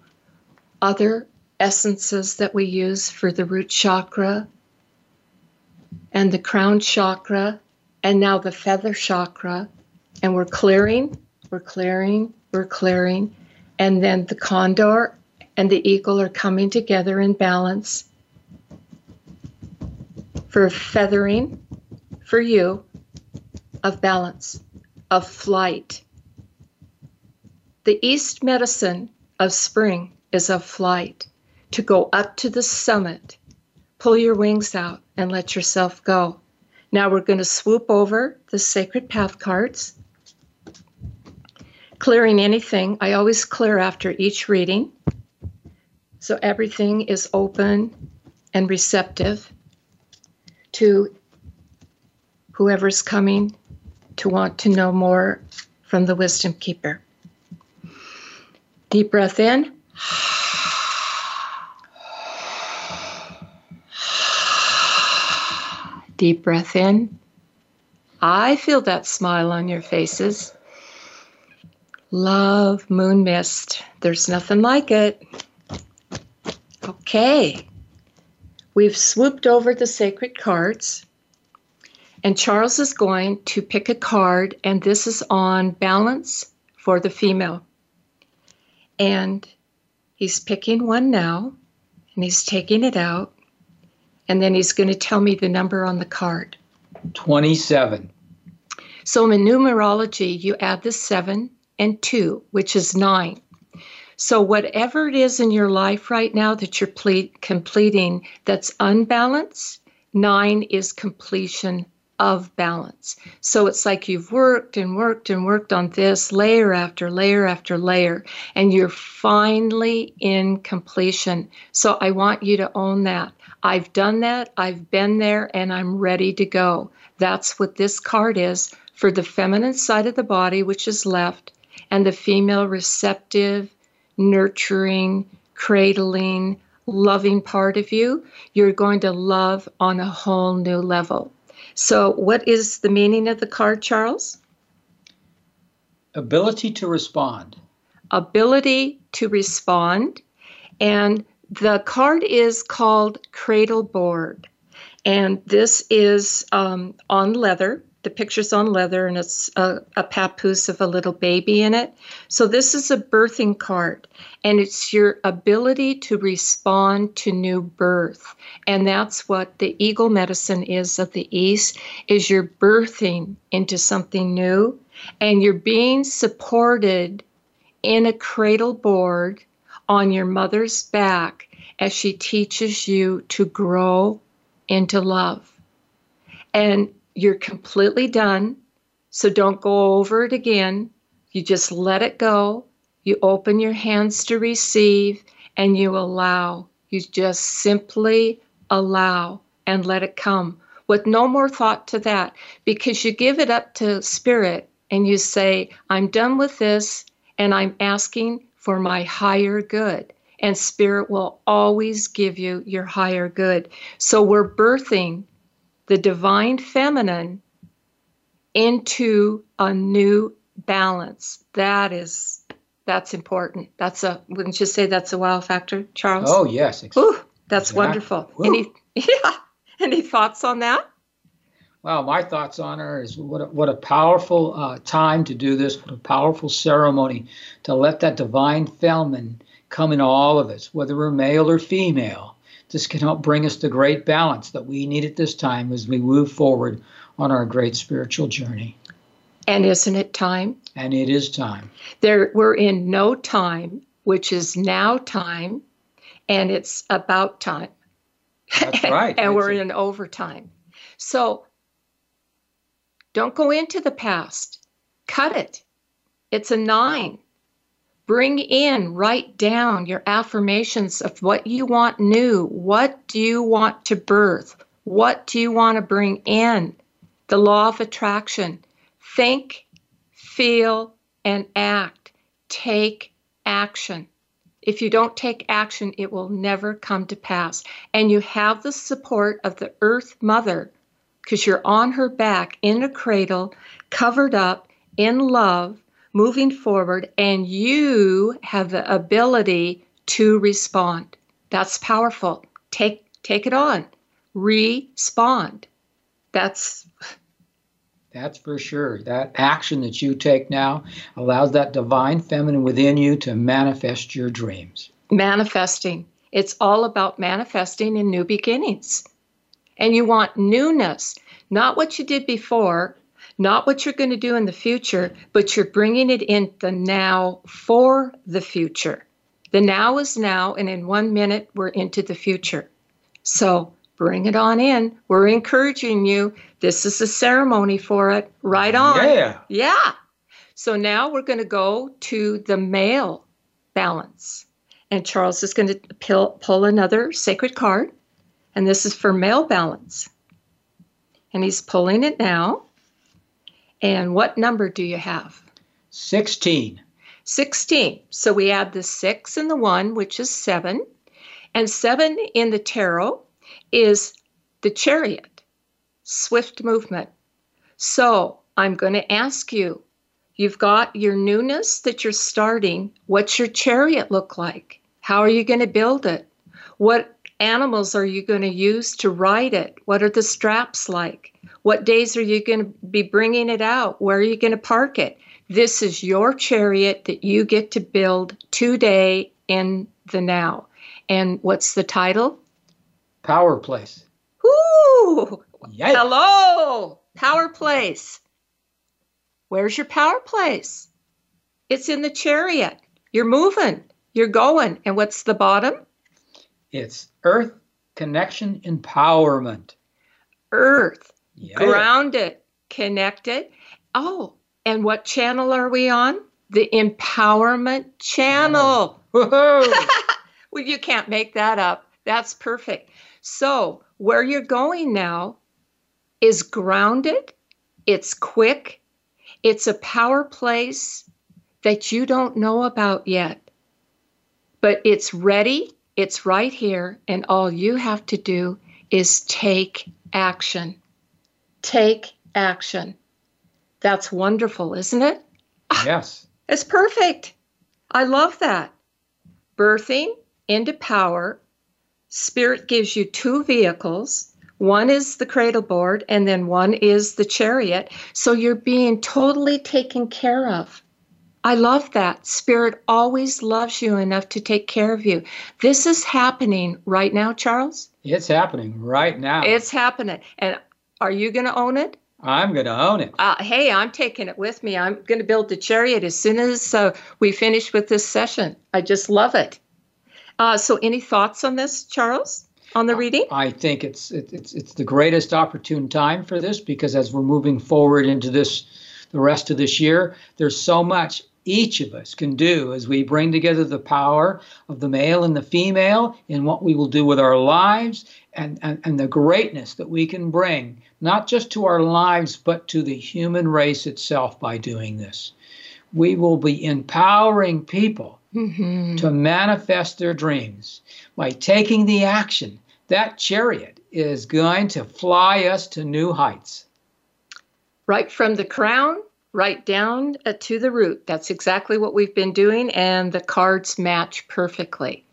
[0.82, 1.28] other
[1.60, 4.48] essences that we use for the root chakra
[6.12, 7.60] and the crown chakra
[8.04, 9.70] and now the feather chakra.
[10.24, 11.18] And we're clearing,
[11.50, 13.36] we're clearing, we're clearing.
[13.80, 15.18] And then the condor
[15.58, 18.06] and the eagle are coming together in balance
[20.50, 21.66] for feathering
[22.26, 22.84] for you
[23.84, 24.62] of balance,
[25.12, 26.02] of flight.
[27.84, 31.28] The east medicine of spring is of flight,
[31.72, 33.38] to go up to the summit,
[34.00, 36.40] pull your wings out, and let yourself go.
[36.94, 39.96] Now we're going to swoop over the sacred path cards,
[42.00, 42.98] clearing anything.
[43.02, 44.94] I always clear after each reading.
[46.20, 48.12] So everything is open
[48.54, 49.52] and receptive
[50.74, 51.14] to
[52.54, 53.56] whoever's coming
[54.22, 55.42] to want to know more
[55.82, 57.02] from the Wisdom Keeper.
[58.92, 59.74] Deep breath in.
[66.18, 67.18] Deep breath in.
[68.22, 70.54] I feel that smile on your faces.
[72.12, 73.82] Love moon mist.
[74.02, 75.24] There's nothing like it.
[76.88, 77.68] Okay.
[78.76, 81.08] We've swooped over the sacred cards.
[82.24, 86.46] And Charles is going to pick a card, and this is on balance
[86.78, 87.66] for the female.
[89.00, 89.48] And
[90.16, 91.54] he's picking one now,
[92.16, 93.34] and he's taking it out,
[94.28, 96.58] and then he's going to tell me the number on the card
[97.16, 98.12] 27.
[99.04, 103.42] So in numerology, you add the seven and two, which is nine.
[104.16, 109.82] So, whatever it is in your life right now that you're ple- completing that's unbalanced,
[110.14, 111.88] nine is completion
[112.22, 113.16] of balance.
[113.42, 117.80] So it's like you've worked and worked and worked on this layer after layer after
[117.80, 121.50] layer, and you're finally in completion.
[121.72, 123.34] So I want you to own that.
[123.64, 126.92] I've done that, I've been there, and I'm ready to go.
[127.18, 131.52] That's what this card is for the feminine side of the body, which is left,
[131.90, 133.74] and the female receptive,
[134.16, 141.32] nurturing, cradling, loving part of you, you're going to love on a whole new level.
[141.84, 144.38] So, what is the meaning of the card, Charles?
[146.14, 147.56] Ability to respond.
[148.12, 150.22] Ability to respond.
[150.80, 154.48] And the card is called Cradle Board.
[155.06, 160.70] And this is um, on leather the picture's on leather and it's a, a, papoose
[160.70, 161.94] of a little baby in it.
[162.28, 164.08] So, this is a birthing card
[164.44, 168.36] and it's your ability to respond to new birth.
[168.66, 174.34] And that's what the eagle medicine is of the East is you're birthing into something
[174.34, 174.80] new
[175.20, 177.24] and you're being supported
[177.84, 179.44] in a cradle board
[179.88, 184.22] on your mother's back as she teaches you to grow
[184.68, 185.52] into love.
[186.54, 188.58] And you're completely done.
[189.10, 190.90] So don't go over it again.
[191.32, 192.66] You just let it go.
[193.04, 195.24] You open your hands to receive
[195.58, 196.68] and you allow.
[196.90, 203.04] You just simply allow and let it come with no more thought to that because
[203.06, 207.06] you give it up to spirit and you say, I'm done with this
[207.38, 210.14] and I'm asking for my higher good.
[210.40, 213.70] And spirit will always give you your higher good.
[214.00, 215.24] So we're birthing
[215.92, 217.42] the divine feminine
[218.54, 221.44] into a new balance.
[221.52, 222.46] That is
[222.86, 223.72] that's important.
[223.76, 226.30] That's a wouldn't you say that's a wow factor, Charles?
[226.32, 226.86] Oh yes.
[226.96, 227.76] Ooh, that's exactly.
[227.76, 228.32] wonderful.
[228.42, 229.34] Any yeah.
[229.82, 230.90] Any thoughts on that?
[231.84, 235.58] Well, my thoughts on her is what a, what a powerful uh, time to do
[235.58, 235.76] this.
[235.76, 237.26] What a powerful ceremony
[237.64, 242.38] to let that divine feminine come in all of us, whether we're male or female
[242.72, 245.88] this can help bring us the great balance that we need at this time as
[245.88, 246.82] we move forward
[247.20, 248.78] on our great spiritual journey.
[249.48, 250.56] And isn't it time?
[250.76, 251.70] And it is time.
[252.02, 255.62] There we're in no time, which is now time,
[256.30, 257.70] and it's about time.
[258.60, 259.18] That's right.
[259.18, 260.52] and we're in overtime.
[260.98, 261.46] So
[263.14, 264.66] don't go into the past.
[265.08, 265.64] Cut it.
[266.30, 267.18] It's a nine.
[268.12, 272.46] Bring in, write down your affirmations of what you want new.
[272.46, 274.62] What do you want to birth?
[274.84, 276.76] What do you want to bring in?
[277.28, 278.66] The law of attraction.
[279.16, 279.66] Think,
[280.12, 280.94] feel,
[281.24, 282.12] and act.
[282.50, 283.14] Take
[283.46, 284.10] action.
[284.62, 287.64] If you don't take action, it will never come to pass.
[287.94, 290.74] And you have the support of the Earth Mother
[291.22, 293.56] because you're on her back in a cradle,
[293.90, 295.82] covered up in love,
[296.14, 301.18] moving forward, and you have the ability to respond.
[301.50, 302.46] That's powerful.
[302.72, 303.86] Take take it on.
[304.34, 305.68] Respond.
[306.32, 306.88] That's
[308.14, 309.02] that's for sure.
[309.04, 310.84] That action that you take now
[311.16, 314.92] allows that divine feminine within you to manifest your dreams.
[315.10, 316.06] Manifesting.
[316.32, 319.06] It's all about manifesting in new beginnings.
[319.78, 321.18] And you want newness,
[321.50, 322.96] not what you did before,
[323.38, 326.72] not what you're going to do in the future, but you're bringing it in the
[326.72, 329.06] now for the future.
[329.52, 332.70] The now is now, and in one minute, we're into the future.
[333.24, 334.98] So bring it on in.
[335.08, 336.34] We're encouraging you.
[336.60, 338.32] This is a ceremony for it.
[338.42, 339.04] Right on.
[339.04, 339.40] Yeah.
[339.50, 339.92] Yeah.
[340.56, 343.26] So now we're going to go to the male
[343.74, 344.46] balance.
[344.90, 345.80] And Charles is going to
[346.42, 347.92] pull another sacred card.
[348.56, 350.10] And this is for male balance.
[351.34, 352.64] And he's pulling it now.
[353.82, 355.42] And what number do you have?
[355.90, 356.82] 16.
[357.24, 358.00] 16.
[358.10, 360.86] So we add the 6 and the 1, which is 7.
[361.54, 363.22] And 7 in the tarot
[363.72, 364.14] is
[364.62, 365.42] the chariot,
[366.04, 367.10] swift movement.
[367.78, 369.82] So I'm going to ask you
[370.36, 372.92] you've got your newness that you're starting.
[373.08, 374.80] What's your chariot look like?
[375.02, 376.28] How are you going to build it?
[376.78, 379.76] What animals are you going to use to ride it?
[379.86, 381.34] What are the straps like?
[381.64, 384.02] What days are you going to be bringing it out?
[384.02, 385.20] Where are you going to park it?
[385.48, 390.68] This is your chariot that you get to build today in the now.
[391.10, 392.40] And what's the title?
[393.22, 394.04] Power Place.
[394.46, 395.44] Ooh!
[395.68, 395.96] Yikes.
[395.96, 397.00] Hello!
[397.16, 398.20] Power Place.
[399.52, 400.88] Where's your power place?
[401.68, 402.78] It's in the chariot.
[403.12, 403.84] You're moving,
[404.14, 404.80] you're going.
[404.86, 405.86] And what's the bottom?
[406.72, 407.52] It's earth
[407.96, 409.76] connection empowerment.
[410.54, 411.58] Earth, Yeah.
[411.58, 412.38] grounded,
[412.70, 413.48] connected.
[413.96, 414.34] Oh,
[414.66, 416.20] and what channel are we on?
[416.50, 419.02] The empowerment channel.
[419.14, 419.88] Woohoo!
[420.52, 421.86] Well, you can't make that up.
[422.04, 422.90] That's perfect.
[423.22, 425.38] So, where you're going now
[426.20, 427.34] is grounded,
[427.86, 428.82] it's quick,
[429.44, 431.10] it's a power place
[431.64, 433.42] that you don't know about yet.
[434.60, 438.60] But it's ready, it's right here, and all you have to do
[438.90, 440.82] is take action.
[441.62, 442.96] Take action.
[443.80, 445.22] That's wonderful, isn't it?
[445.70, 446.28] Ah, yes.
[446.48, 447.34] It's perfect.
[447.92, 448.74] I love that.
[449.58, 450.14] Birthing
[450.48, 451.40] into power.
[452.10, 454.34] Spirit gives you two vehicles.
[454.58, 457.92] One is the cradle board, and then one is the chariot.
[458.14, 460.84] So you're being totally taken care of.
[461.44, 462.28] I love that.
[462.28, 465.24] Spirit always loves you enough to take care of you.
[465.62, 467.90] This is happening right now, Charles.
[468.04, 469.42] It's happening right now.
[469.44, 470.20] It's happening.
[470.38, 470.60] And
[471.02, 471.98] are you going to own it?
[472.24, 473.14] I'm going to own it.
[473.18, 474.78] Uh, hey, I'm taking it with me.
[474.78, 478.56] I'm going to build the chariot as soon as uh, we finish with this session.
[478.74, 479.60] I just love it.
[480.38, 483.26] Uh, so, any thoughts on this, Charles, on the reading?
[483.32, 487.22] I think it's it, it's it's the greatest opportune time for this because as we're
[487.24, 488.66] moving forward into this
[489.12, 493.04] the rest of this year, there's so much each of us can do as we
[493.04, 497.04] bring together the power of the male and the female in what we will do
[497.04, 501.66] with our lives and, and, and the greatness that we can bring, not just to
[501.66, 505.34] our lives, but to the human race itself by doing this.
[505.94, 508.96] We will be empowering people Mm-hmm.
[508.96, 510.80] to manifest their dreams
[511.18, 512.60] by taking the action.
[512.88, 516.64] That chariot is going to fly us to new heights.
[517.88, 519.00] Right from the crown,
[519.34, 521.06] right down uh, to the root.
[521.06, 525.04] That's exactly what we've been doing, and the cards match perfectly.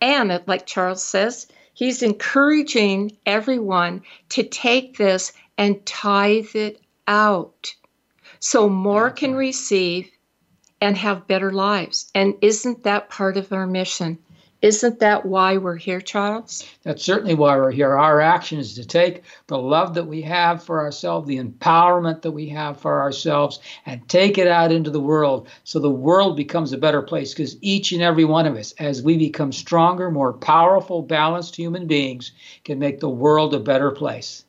[0.00, 7.72] And uh, like Charles says, he's encouraging everyone to take this and tithe it out
[8.40, 10.10] so more can receive
[10.80, 12.10] and have better lives.
[12.16, 14.18] And isn't that part of our mission?
[14.60, 16.66] Isn't that why we're here, Charles?
[16.82, 17.96] That's certainly why we're here.
[17.96, 22.32] Our action is to take the love that we have for ourselves, the empowerment that
[22.32, 26.72] we have for ourselves, and take it out into the world so the world becomes
[26.72, 27.32] a better place.
[27.32, 31.86] Because each and every one of us, as we become stronger, more powerful, balanced human
[31.86, 32.32] beings,
[32.64, 34.44] can make the world a better place.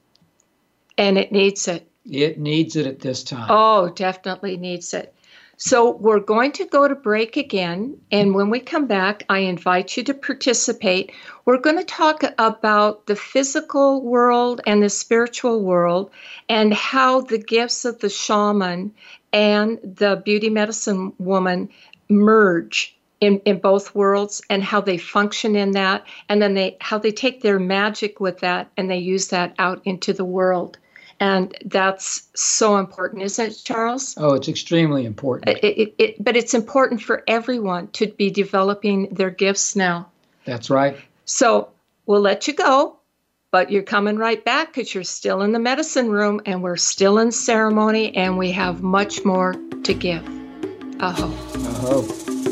[0.97, 1.87] And it needs it.
[2.09, 3.47] It needs it at this time.
[3.51, 5.13] Oh, definitely needs it.
[5.61, 7.97] So we're going to go to break again.
[8.13, 11.11] And when we come back, I invite you to participate.
[11.43, 16.11] We're going to talk about the physical world and the spiritual world
[16.47, 18.93] and how the gifts of the shaman
[19.33, 21.67] and the beauty medicine woman
[22.07, 26.97] merge in, in both worlds and how they function in that and then they how
[26.97, 30.77] they take their magic with that and they use that out into the world
[31.19, 35.57] and that's so important isn't it charles Oh, it's extremely important.
[35.57, 40.09] it, it, it, but it's important for everyone to be developing their gifts now
[40.45, 40.97] That's right.
[41.25, 41.69] so
[42.05, 42.95] we'll let you go
[43.51, 47.17] but you're coming right back because you're still in the medicine room and we're still
[47.19, 49.53] in ceremony and we have much more
[49.83, 50.23] to give
[51.01, 51.31] aho
[51.81, 52.45] Oh.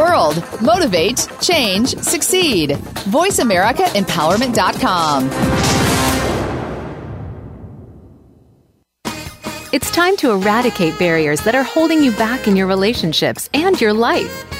[0.00, 0.42] World.
[0.62, 2.70] Motivate, change, succeed.
[2.70, 5.30] VoiceAmericaEmpowerment.com.
[9.72, 13.92] It's time to eradicate barriers that are holding you back in your relationships and your
[13.92, 14.59] life.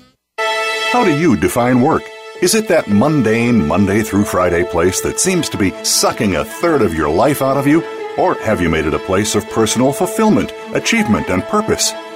[0.91, 2.03] How do you define work?
[2.41, 6.81] Is it that mundane Monday through Friday place that seems to be sucking a third
[6.81, 7.81] of your life out of you?
[8.17, 11.93] Or have you made it a place of personal fulfillment, achievement, and purpose?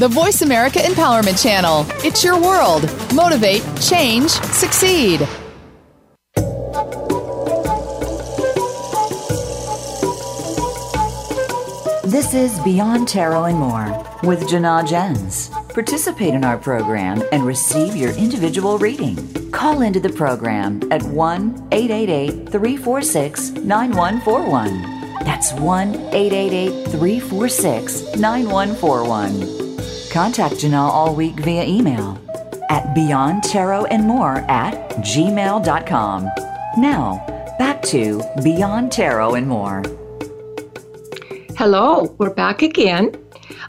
[0.00, 1.86] The Voice America Empowerment Channel.
[2.04, 2.82] It's your world.
[3.14, 5.20] Motivate, change, succeed.
[12.02, 13.86] This is Beyond Tarot and More
[14.24, 15.50] with Janaa Jens.
[15.68, 19.16] Participate in our program and receive your individual reading.
[19.52, 24.82] Call into the program at 1 888 346 9141.
[25.24, 29.63] That's 1 888 346 9141.
[30.14, 32.16] Contact Janelle all week via email
[32.70, 36.30] at Beyond Tarot and More at gmail.com.
[36.78, 37.26] Now,
[37.58, 39.82] back to Beyond Tarot and More.
[41.58, 43.16] Hello, we're back again.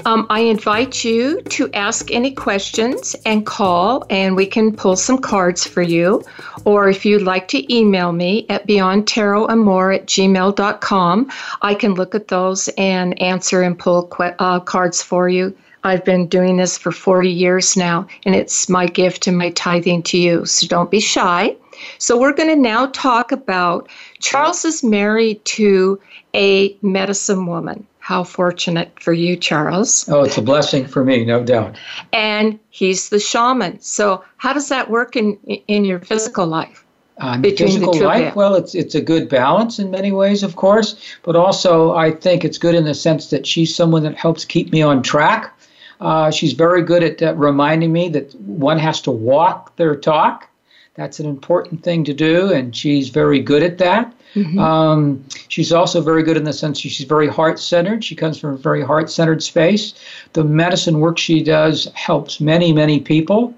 [0.06, 5.18] Um, I invite you to ask any questions and call, and we can pull some
[5.18, 6.24] cards for you.
[6.64, 11.32] Or if you'd like to email me at beyondtarotandmore at gmail.com,
[11.64, 15.56] I can look at those and answer and pull que- uh, cards for you.
[15.86, 20.02] I've been doing this for 40 years now, and it's my gift and my tithing
[20.04, 20.44] to you.
[20.46, 21.56] So don't be shy.
[22.00, 23.88] So we're going to now talk about
[24.20, 26.00] Charles is married to
[26.34, 27.86] a medicine woman.
[28.00, 30.10] How fortunate for you, Charles.
[30.10, 31.76] Oh, it's a blessing for me, no doubt.
[32.14, 33.80] And he's the shaman.
[33.80, 35.34] So how does that work in
[35.68, 36.84] in your physical life?
[37.18, 41.36] Uh, physical life, well, it's it's a good balance in many ways, of course, but
[41.36, 44.82] also I think it's good in the sense that she's someone that helps keep me
[44.82, 45.52] on track.
[46.00, 50.48] Uh, she's very good at uh, reminding me that one has to walk their talk.
[50.96, 54.14] That's an important thing to do, and she's very good at that.
[54.34, 54.60] Mm-hmm.
[54.60, 58.04] Um, she's also very good in the sense she's very heart centered.
[58.04, 59.94] She comes from a very heart centered space.
[60.34, 63.54] The medicine work she does helps many, many people.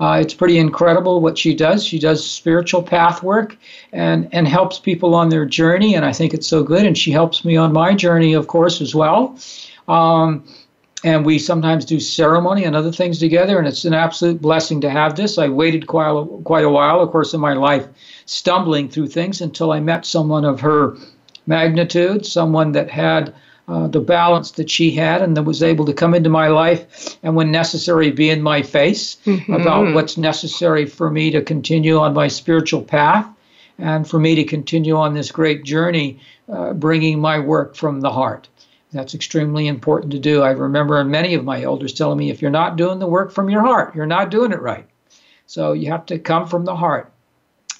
[0.00, 1.84] Uh, it's pretty incredible what she does.
[1.84, 3.56] She does spiritual path work
[3.92, 6.84] and, and helps people on their journey, and I think it's so good.
[6.84, 9.38] And she helps me on my journey, of course, as well.
[9.86, 10.44] Um,
[11.04, 14.90] and we sometimes do ceremony and other things together, and it's an absolute blessing to
[14.90, 15.38] have this.
[15.38, 17.86] I waited quite a, quite a while, of course, in my life,
[18.26, 20.96] stumbling through things until I met someone of her
[21.46, 23.34] magnitude, someone that had
[23.68, 27.16] uh, the balance that she had and that was able to come into my life
[27.22, 29.52] and, when necessary, be in my face mm-hmm.
[29.52, 33.26] about what's necessary for me to continue on my spiritual path
[33.78, 36.20] and for me to continue on this great journey,
[36.52, 38.48] uh, bringing my work from the heart.
[38.92, 40.42] That's extremely important to do.
[40.42, 43.48] I remember many of my elders telling me if you're not doing the work from
[43.48, 44.86] your heart, you're not doing it right.
[45.46, 47.10] So you have to come from the heart.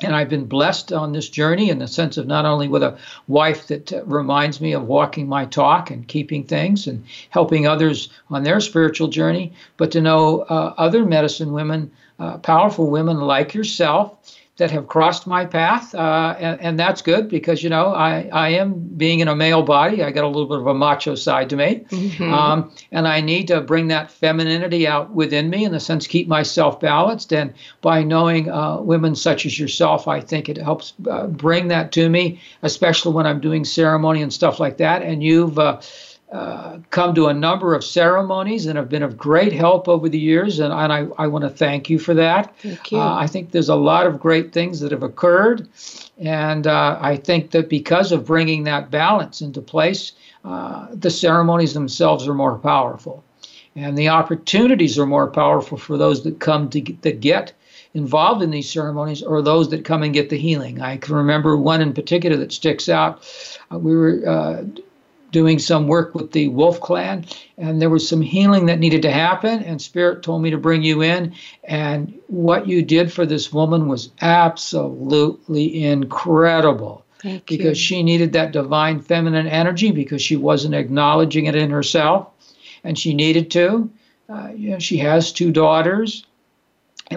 [0.00, 2.98] And I've been blessed on this journey in the sense of not only with a
[3.28, 8.08] wife that uh, reminds me of walking my talk and keeping things and helping others
[8.28, 13.54] on their spiritual journey, but to know uh, other medicine women, uh, powerful women like
[13.54, 14.18] yourself
[14.62, 18.50] that have crossed my path, uh, and, and, that's good because you know I, I
[18.50, 20.04] am being in a male body.
[20.04, 22.32] I got a little bit of a macho side to me, mm-hmm.
[22.32, 26.28] um, and I need to bring that femininity out within me in the sense keep
[26.28, 27.32] myself balanced.
[27.32, 31.90] And by knowing uh, women such as yourself, I think it helps uh, bring that
[31.92, 35.02] to me, especially when I'm doing ceremony and stuff like that.
[35.02, 35.58] And you've
[36.33, 40.09] uh, uh, come to a number of ceremonies and have been of great help over
[40.09, 42.57] the years, and, and I, I want to thank you for that.
[42.59, 42.99] Thank you.
[42.99, 45.68] Uh, I think there's a lot of great things that have occurred,
[46.18, 50.12] and uh, I think that because of bringing that balance into place,
[50.45, 53.22] uh, the ceremonies themselves are more powerful,
[53.76, 57.53] and the opportunities are more powerful for those that come to get, that get
[57.95, 60.80] involved in these ceremonies or those that come and get the healing.
[60.80, 63.22] I can remember one in particular that sticks out.
[63.70, 64.64] Uh, we were uh,
[65.33, 67.24] doing some work with the Wolf Clan,
[67.57, 69.62] and there was some healing that needed to happen.
[69.64, 71.35] And Spirit told me to bring you in.
[71.64, 77.05] And what you did for this woman was absolutely incredible.
[77.20, 77.87] Thank because you.
[77.87, 82.28] she needed that divine feminine energy because she wasn't acknowledging it in herself,
[82.85, 83.91] and she needed to.
[84.28, 86.24] Uh, you know, she has two daughters,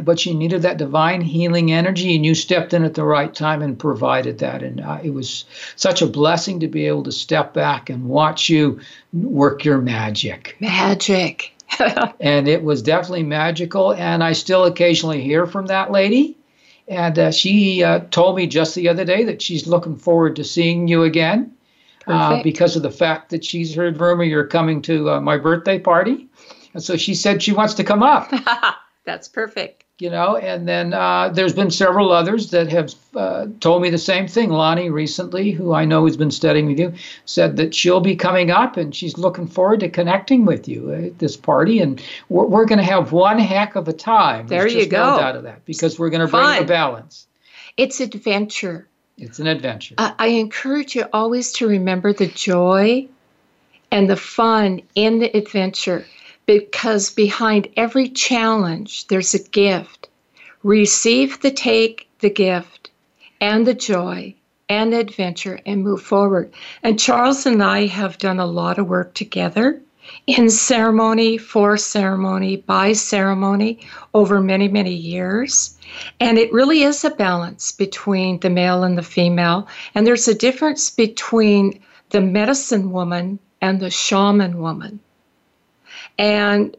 [0.04, 3.62] but she needed that divine healing energy, and you stepped in at the right time
[3.62, 4.64] and provided that.
[4.64, 8.50] And uh, it was such a blessing to be able to step back and watch
[8.50, 8.80] you
[9.14, 10.56] work your magic.
[10.60, 11.54] Magic.
[12.20, 13.94] and it was definitely magical.
[13.94, 16.38] And I still occasionally hear from that lady.
[16.88, 20.44] And uh, she uh, told me just the other day that she's looking forward to
[20.44, 21.56] seeing you again
[22.08, 25.80] uh, because of the fact that she's heard rumor you're coming to uh, my birthday
[25.80, 26.28] party.
[26.74, 28.32] And so she said she wants to come up.
[29.06, 29.85] That's perfect.
[30.00, 33.98] You know, and then uh, there's been several others that have uh, told me the
[33.98, 34.50] same thing.
[34.50, 36.94] Lonnie recently, who I know has been studying with you,
[37.24, 41.20] said that she'll be coming up and she's looking forward to connecting with you at
[41.20, 44.48] this party, and we're, we're going to have one heck of a time.
[44.48, 45.12] There you just go.
[45.12, 47.28] No doubt of that because we're going to bring the balance.
[47.78, 48.88] It's adventure.
[49.18, 49.96] It's an adventure.
[49.98, 53.08] I, I encourage you always to remember the joy
[53.92, 56.06] and the fun in the adventure
[56.46, 60.10] because behind every challenge, there's a gift.
[60.64, 62.92] Receive the take, the gift,
[63.42, 64.36] and the joy
[64.70, 66.52] and the adventure and move forward.
[66.82, 69.82] And Charles and I have done a lot of work together
[70.28, 73.80] in ceremony, for ceremony, by ceremony
[74.14, 75.78] over many, many years.
[76.20, 79.68] And it really is a balance between the male and the female.
[79.94, 81.80] And there's a difference between
[82.10, 85.00] the medicine woman and the shaman woman.
[86.18, 86.76] And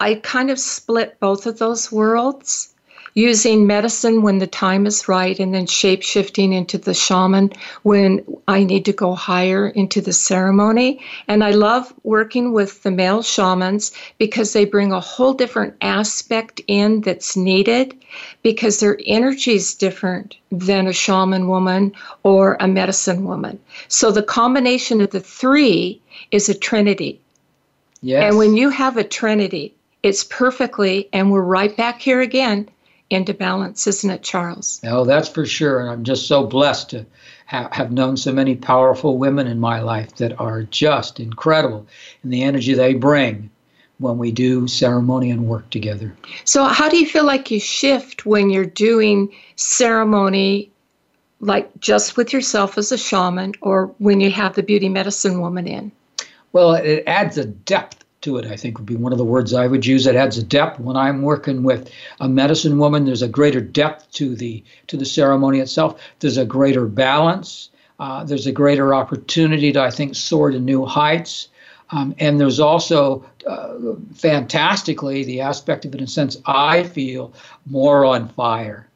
[0.00, 2.74] I kind of split both of those worlds
[3.14, 7.52] using medicine when the time is right and then shape shifting into the shaman
[7.82, 11.00] when I need to go higher into the ceremony.
[11.26, 16.60] And I love working with the male shamans because they bring a whole different aspect
[16.66, 17.94] in that's needed
[18.42, 21.92] because their energy is different than a shaman woman
[22.22, 23.58] or a medicine woman.
[23.88, 26.00] So the combination of the three
[26.30, 27.20] is a trinity.
[28.00, 28.24] Yes.
[28.24, 32.68] And when you have a trinity, it's perfectly, and we're right back here again
[33.10, 34.80] into balance, isn't it, Charles?
[34.84, 35.80] Oh, that's for sure.
[35.80, 37.06] And I'm just so blessed to
[37.46, 41.86] ha- have known so many powerful women in my life that are just incredible
[42.22, 43.50] in the energy they bring
[43.98, 46.14] when we do ceremony and work together.
[46.44, 50.70] So, how do you feel like you shift when you're doing ceremony,
[51.40, 55.66] like just with yourself as a shaman, or when you have the beauty medicine woman
[55.66, 55.92] in?
[56.52, 59.54] Well, it adds a depth to it, I think would be one of the words
[59.54, 60.06] I would use.
[60.06, 60.78] It adds a depth.
[60.78, 61.90] When I'm working with
[62.20, 66.00] a medicine woman, there's a greater depth to the to the ceremony itself.
[66.18, 67.70] There's a greater balance.
[67.98, 71.48] Uh, there's a greater opportunity to, I think, soar to new heights.
[71.90, 73.74] Um, and there's also uh,
[74.14, 77.32] fantastically the aspect of it in a sense I feel
[77.66, 78.89] more on fire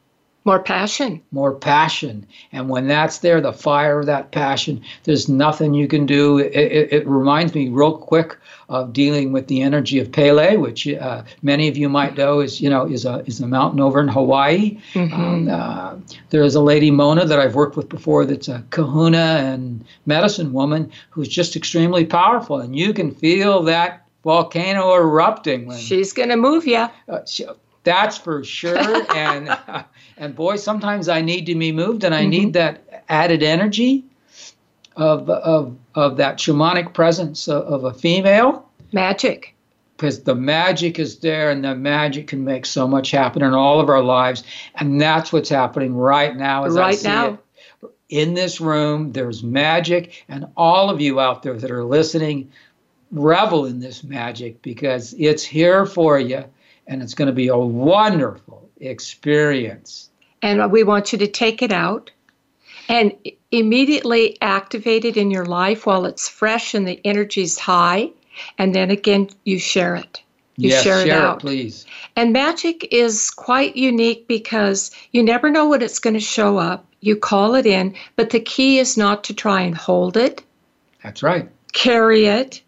[0.45, 1.23] More passion.
[1.33, 2.27] more passion.
[2.53, 6.39] And when that's there, the fire of that passion, there's nothing you can do.
[6.39, 8.37] It, it, it reminds me real quick
[8.69, 12.61] of dealing with the energy of Pele, which uh, many of you might know is
[12.61, 14.79] you know is a is a mountain over in Hawaii.
[14.95, 15.97] Um, uh,
[16.31, 20.53] there is a lady Mona that I've worked with before that's a Kahuna and medicine
[20.53, 26.31] woman who's just extremely powerful, and you can feel that volcano erupting when She's going
[26.31, 26.89] to move you.
[27.09, 27.21] uh,
[27.85, 28.79] that's for sure.
[29.15, 29.55] and
[30.17, 32.31] and boy, sometimes I need to be moved, and I mm-hmm.
[32.31, 34.05] need that added energy
[34.97, 39.55] of of of that shamanic presence of, of a female, Magic.
[39.97, 43.81] because the magic is there, and the magic can make so much happen in all
[43.81, 44.45] of our lives,
[44.77, 46.65] and that's what's happening right now.
[46.65, 47.27] As I see now.
[47.33, 47.41] it.
[48.11, 52.51] In this room, there's magic, and all of you out there that are listening,
[53.11, 56.45] revel in this magic because it's here for you
[56.87, 60.11] and it's going to be a wonderful experience.
[60.43, 62.11] And we want you to take it out
[62.89, 63.15] and
[63.51, 68.11] immediately activate it in your life while it's fresh and the energy's high.
[68.59, 70.23] And then again, you share it.
[70.57, 71.41] You yes, share it out.
[71.41, 71.85] please.
[72.15, 76.87] And magic is quite unique because you never know when it's going to show up.
[77.01, 80.43] You call it in, but the key is not to try and hold it,
[81.03, 81.51] That's right.
[81.73, 82.63] carry it,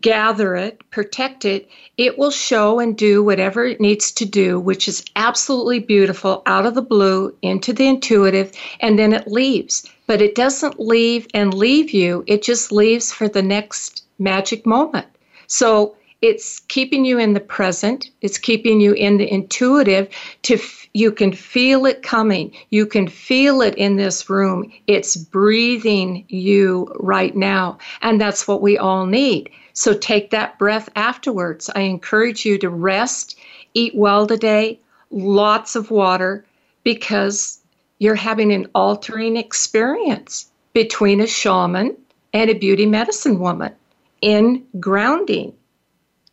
[0.00, 1.68] gather it, protect it.
[1.96, 6.66] It will show and do whatever it needs to do, which is absolutely beautiful out
[6.66, 9.88] of the blue into the intuitive, and then it leaves.
[10.06, 15.06] But it doesn't leave and leave you, it just leaves for the next magic moment.
[15.46, 20.08] So it's keeping you in the present, it's keeping you in the intuitive
[20.42, 22.52] to f- you can feel it coming.
[22.70, 24.72] You can feel it in this room.
[24.88, 27.78] It's breathing you right now.
[28.02, 29.50] And that's what we all need.
[29.78, 31.70] So take that breath afterwards.
[31.72, 33.38] I encourage you to rest,
[33.74, 34.80] eat well today,
[35.12, 36.44] lots of water,
[36.82, 37.60] because
[38.00, 41.96] you're having an altering experience between a shaman
[42.32, 43.72] and a beauty medicine woman
[44.20, 45.54] in grounding,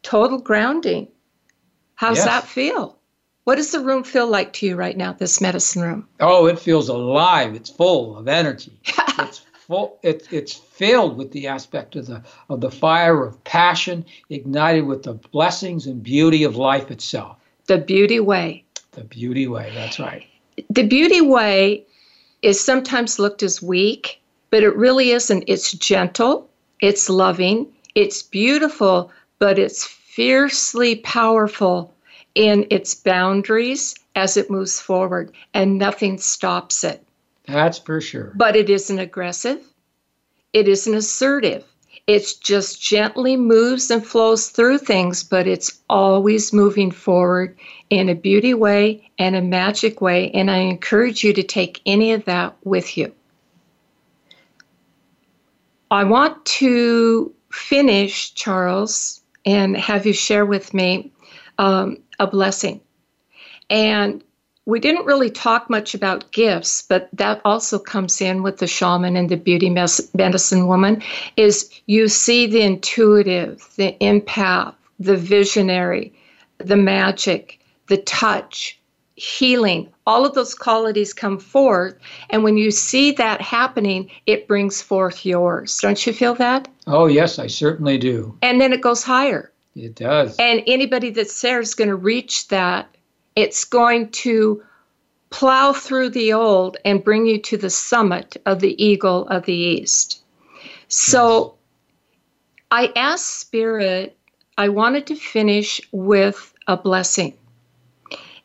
[0.02, 1.08] total grounding.
[1.94, 2.26] How's Yes.
[2.26, 2.98] that feel?
[3.44, 6.08] What does the room feel like to you right now, this medicine room?
[6.20, 7.54] Oh, it feels alive.
[7.54, 8.74] It's full of energy.
[9.20, 10.00] it's full.
[10.04, 15.04] It, it's filled with the aspect of the of the fire of passion, ignited with
[15.04, 17.38] the blessings and beauty of life itself.
[17.66, 18.64] The beauty way.
[18.92, 19.72] The beauty way.
[19.74, 20.26] That's right.
[20.70, 21.86] The beauty way
[22.42, 25.44] is sometimes looked as weak, but it really isn't.
[25.48, 26.50] It's gentle,
[26.80, 31.94] it's loving, it's beautiful, but it's fiercely powerful
[32.36, 37.05] in its boundaries as it moves forward, and nothing stops it.
[37.48, 38.32] That's for sure.
[38.36, 39.62] But it isn't aggressive,
[40.54, 41.64] it isn't assertive.
[42.08, 47.58] It just gently moves and flows through things, but it's always moving forward
[47.90, 50.30] in a beauty way and a magic way.
[50.32, 53.12] And I encourage you to take any of that with you.
[55.90, 61.12] I want to finish, Charles, and have you share with me
[61.58, 62.82] um, a blessing.
[63.70, 64.24] And
[64.66, 69.16] we didn't really talk much about gifts, but that also comes in with the shaman
[69.16, 71.04] and the beauty medicine woman
[71.38, 76.14] is you see the intuitive, the empath, the visionary,
[76.58, 78.80] the magic, the touch,
[79.16, 81.96] healing, all of those qualities come forth.
[82.30, 85.80] And when you see that happening, it brings forth yours.
[85.80, 86.68] Don't you feel that?
[86.88, 88.38] Oh, yes, I certainly do.
[88.42, 89.52] And then it goes higher.
[89.76, 90.36] It does.
[90.38, 92.95] And anybody that's there is going to reach that
[93.36, 94.64] it's going to
[95.30, 99.54] plow through the old and bring you to the summit of the eagle of the
[99.54, 100.22] east.
[100.88, 101.56] So
[102.72, 104.18] I asked Spirit,
[104.58, 107.34] I wanted to finish with a blessing.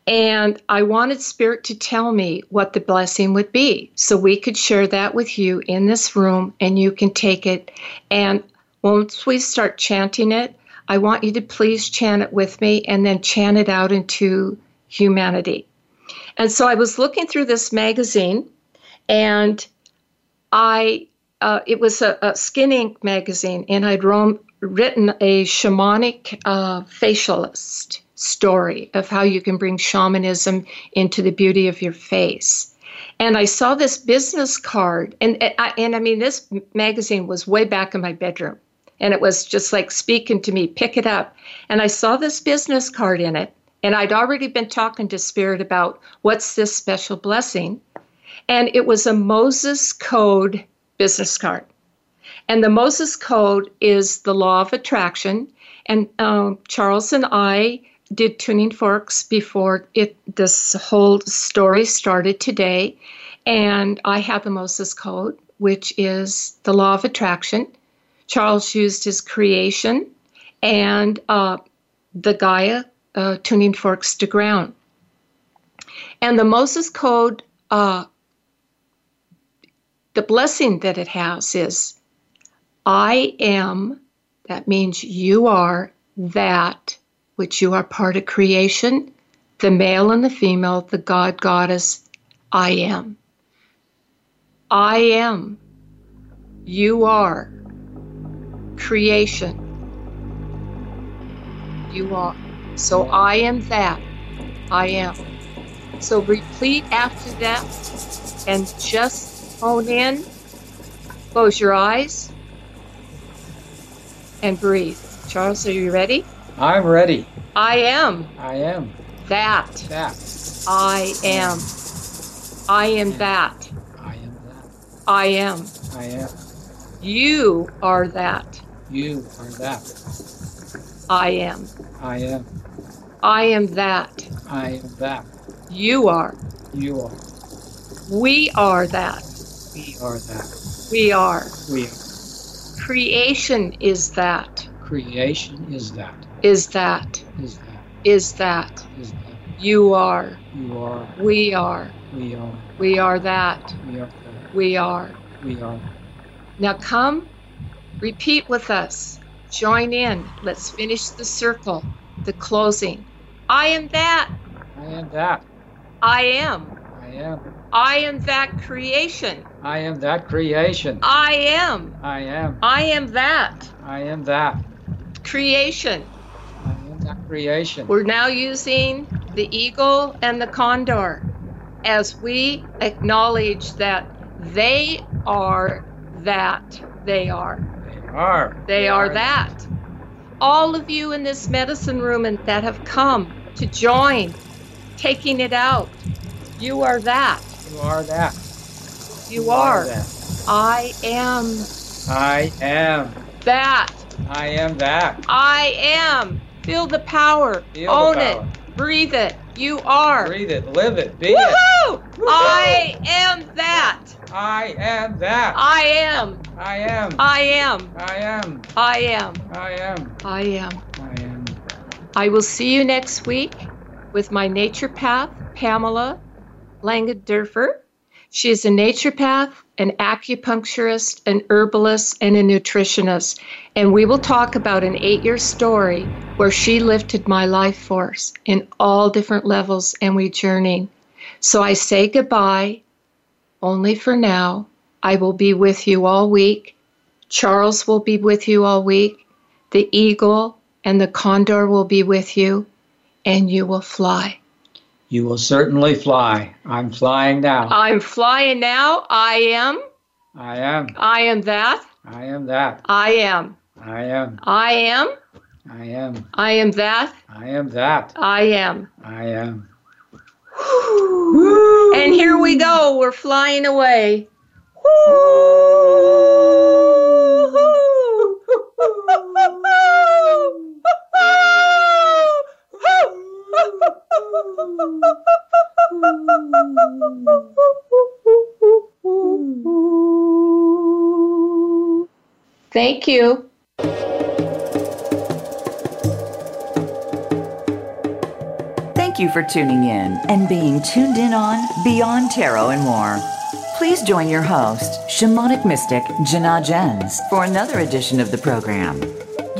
[0.07, 4.57] And I wanted Spirit to tell me what the blessing would be so we could
[4.57, 7.71] share that with you in this room and you can take it.
[8.09, 8.43] And
[8.81, 10.55] once we start chanting it,
[10.87, 14.57] I want you to please chant it with me and then chant it out into
[14.91, 15.65] humanity.
[16.37, 18.49] And so I was looking through this magazine,
[19.07, 19.65] and
[20.51, 21.07] I
[21.39, 23.03] uh, it was a, a, Skin Inc.
[23.03, 29.77] magazine, and I'd rom- written a shamanic uh, facialist story of how you can bring
[29.77, 32.75] shamanism into the beauty of your face.
[33.19, 37.47] And I saw this business card, and and I, and I mean this magazine was
[37.47, 38.57] way back in my bedroom,
[38.99, 41.35] and it was just like speaking to me, pick it up.
[41.69, 43.53] And I saw this business card in it,
[43.83, 47.81] and I'd already been talking to Spirit about what's this special blessing.
[48.47, 50.63] And it was a Moses Code
[50.97, 51.65] business card.
[52.47, 55.47] And the Moses Code is the law of attraction.
[55.87, 57.81] And um, Charles and I
[58.13, 62.97] did tuning forks before it this whole story started today.
[63.45, 67.67] And I have the Moses Code, which is the law of attraction.
[68.27, 70.07] Charles used his creation
[70.61, 71.57] and uh,
[72.13, 72.83] the Gaia
[73.15, 74.73] uh, tuning forks to ground.
[76.21, 78.05] And the Moses Code, uh,
[80.13, 81.99] the blessing that it has is
[82.85, 84.01] I am,
[84.47, 86.97] that means you are that
[87.35, 89.11] which you are part of creation,
[89.59, 92.07] the male and the female, the God, goddess,
[92.51, 93.17] I am.
[94.69, 95.57] I am.
[96.65, 97.51] You are
[98.77, 99.59] creation.
[101.91, 102.50] You are.
[102.75, 104.01] So I am that.
[104.71, 105.15] I am.
[105.99, 107.63] So repeat after that
[108.47, 110.23] and just hone in.
[111.31, 112.31] Close your eyes
[114.41, 114.97] and breathe.
[115.27, 116.25] Charles, are you ready?
[116.57, 117.25] I'm ready.
[117.55, 118.27] I am.
[118.37, 118.91] I am.
[119.27, 119.73] That.
[119.89, 120.65] That.
[120.67, 121.57] I am.
[122.67, 123.71] I am that.
[123.99, 124.65] I am that.
[125.07, 125.65] I am.
[125.95, 126.29] I am.
[127.01, 128.61] You are that.
[128.89, 129.93] You are that.
[131.09, 131.67] I am.
[132.01, 132.60] I am.
[133.23, 134.27] I am that.
[134.47, 135.25] I am that.
[135.69, 136.35] You are.
[136.73, 137.17] You are.
[138.09, 139.23] We are that.
[139.73, 140.47] We are that.
[140.89, 141.51] We are.
[141.69, 141.91] We are.
[142.79, 144.67] Creation is that.
[144.79, 146.15] Creation is that.
[146.41, 147.23] Is that.
[147.39, 147.85] Is that.
[148.03, 148.87] Is that.
[148.97, 149.37] Is that.
[149.59, 150.41] You are.
[150.55, 151.07] You are.
[151.19, 151.93] We are.
[152.11, 152.57] We are.
[152.79, 153.73] We are that.
[153.85, 154.07] We are.
[154.07, 154.53] that.
[154.53, 155.15] We are.
[155.43, 155.79] We are.
[156.57, 157.29] Now come,
[157.99, 159.19] repeat with us.
[159.51, 160.25] Join in.
[160.41, 161.83] Let's finish the circle,
[162.23, 163.05] the closing.
[163.51, 164.29] I am that.
[164.77, 165.43] I am that.
[166.01, 166.79] I am.
[167.01, 167.41] I am.
[167.73, 169.43] I am that creation.
[169.61, 171.01] I am that creation.
[171.03, 171.97] I am.
[172.01, 172.59] I am.
[172.63, 174.63] I am that I am that.
[175.25, 176.09] creation.
[176.65, 177.87] I am that creation.
[177.87, 181.25] We're now using the eagle and the condor
[181.83, 184.07] as we acknowledge that
[184.39, 185.83] they are
[186.23, 187.59] that they are.
[187.83, 188.57] They are.
[188.65, 189.67] They are that.
[190.39, 194.33] All of you in this medicine room and that have come to join,
[194.97, 195.89] taking it out.
[196.59, 197.41] You are that.
[197.71, 198.35] You are that.
[199.29, 199.85] You are.
[199.85, 200.07] that.
[200.47, 201.65] I am
[202.09, 203.13] I am.
[203.43, 203.91] that.
[204.27, 205.23] I am that.
[205.27, 206.41] I am.
[206.63, 207.61] Feel the power.
[207.73, 208.47] Feel the power.
[208.67, 208.75] it.
[208.75, 209.35] Breathe it.
[209.55, 210.27] You are.
[210.27, 210.67] Breathe it.
[210.67, 211.19] Live it.
[211.19, 211.55] Be it.
[211.87, 212.03] Woohoo!
[212.27, 214.01] I am that.
[214.31, 215.53] I am that.
[215.57, 216.41] I am.
[216.57, 217.15] I am.
[217.19, 217.93] I am.
[217.97, 218.61] I am.
[218.75, 219.33] I am.
[219.51, 220.15] I am.
[220.23, 220.90] I am.
[222.15, 223.71] I will see you next week.
[224.13, 226.19] with my naturopath, Pamela
[226.83, 227.79] Langendorfer.
[228.31, 233.39] She is a naturopath, an acupuncturist, an herbalist, and a nutritionist.
[233.75, 238.33] And we will talk about an eight year story where she lifted my life force
[238.45, 240.89] in all different levels and we journeyed.
[241.41, 242.83] So I say goodbye,
[243.63, 244.67] only for now.
[245.03, 246.77] I will be with you all week.
[247.29, 249.27] Charles will be with you all week.
[249.71, 252.65] The eagle and the condor will be with you,
[253.25, 254.39] and you will fly.
[255.09, 256.55] You will certainly fly.
[256.65, 257.67] I'm flying now.
[257.69, 259.05] I'm flying now.
[259.09, 259.81] I am.
[260.35, 260.87] I am.
[260.95, 261.85] I am that.
[262.05, 262.81] I am that.
[262.85, 263.57] I am.
[263.79, 264.39] I am.
[264.43, 265.09] I am.
[265.69, 266.29] I am.
[266.33, 267.13] I am that.
[267.29, 268.13] I am that.
[268.15, 268.89] I am.
[269.03, 269.67] I am.
[271.95, 272.97] And here we go.
[272.97, 274.27] We're flying away.
[292.71, 293.49] Thank you.
[298.95, 303.19] Thank you for tuning in and being tuned in on Beyond Tarot and More.
[303.77, 309.01] Please join your host, shamanic mystic Jana Jens, for another edition of the program.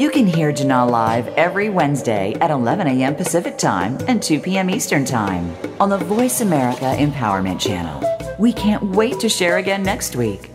[0.02, 3.16] You can hear Jana live every Wednesday at 11 a.m.
[3.16, 4.68] Pacific Time and 2 p.m.
[4.68, 8.04] Eastern Time on the Voice America Empowerment Channel.
[8.40, 10.50] We can't wait to share again next week.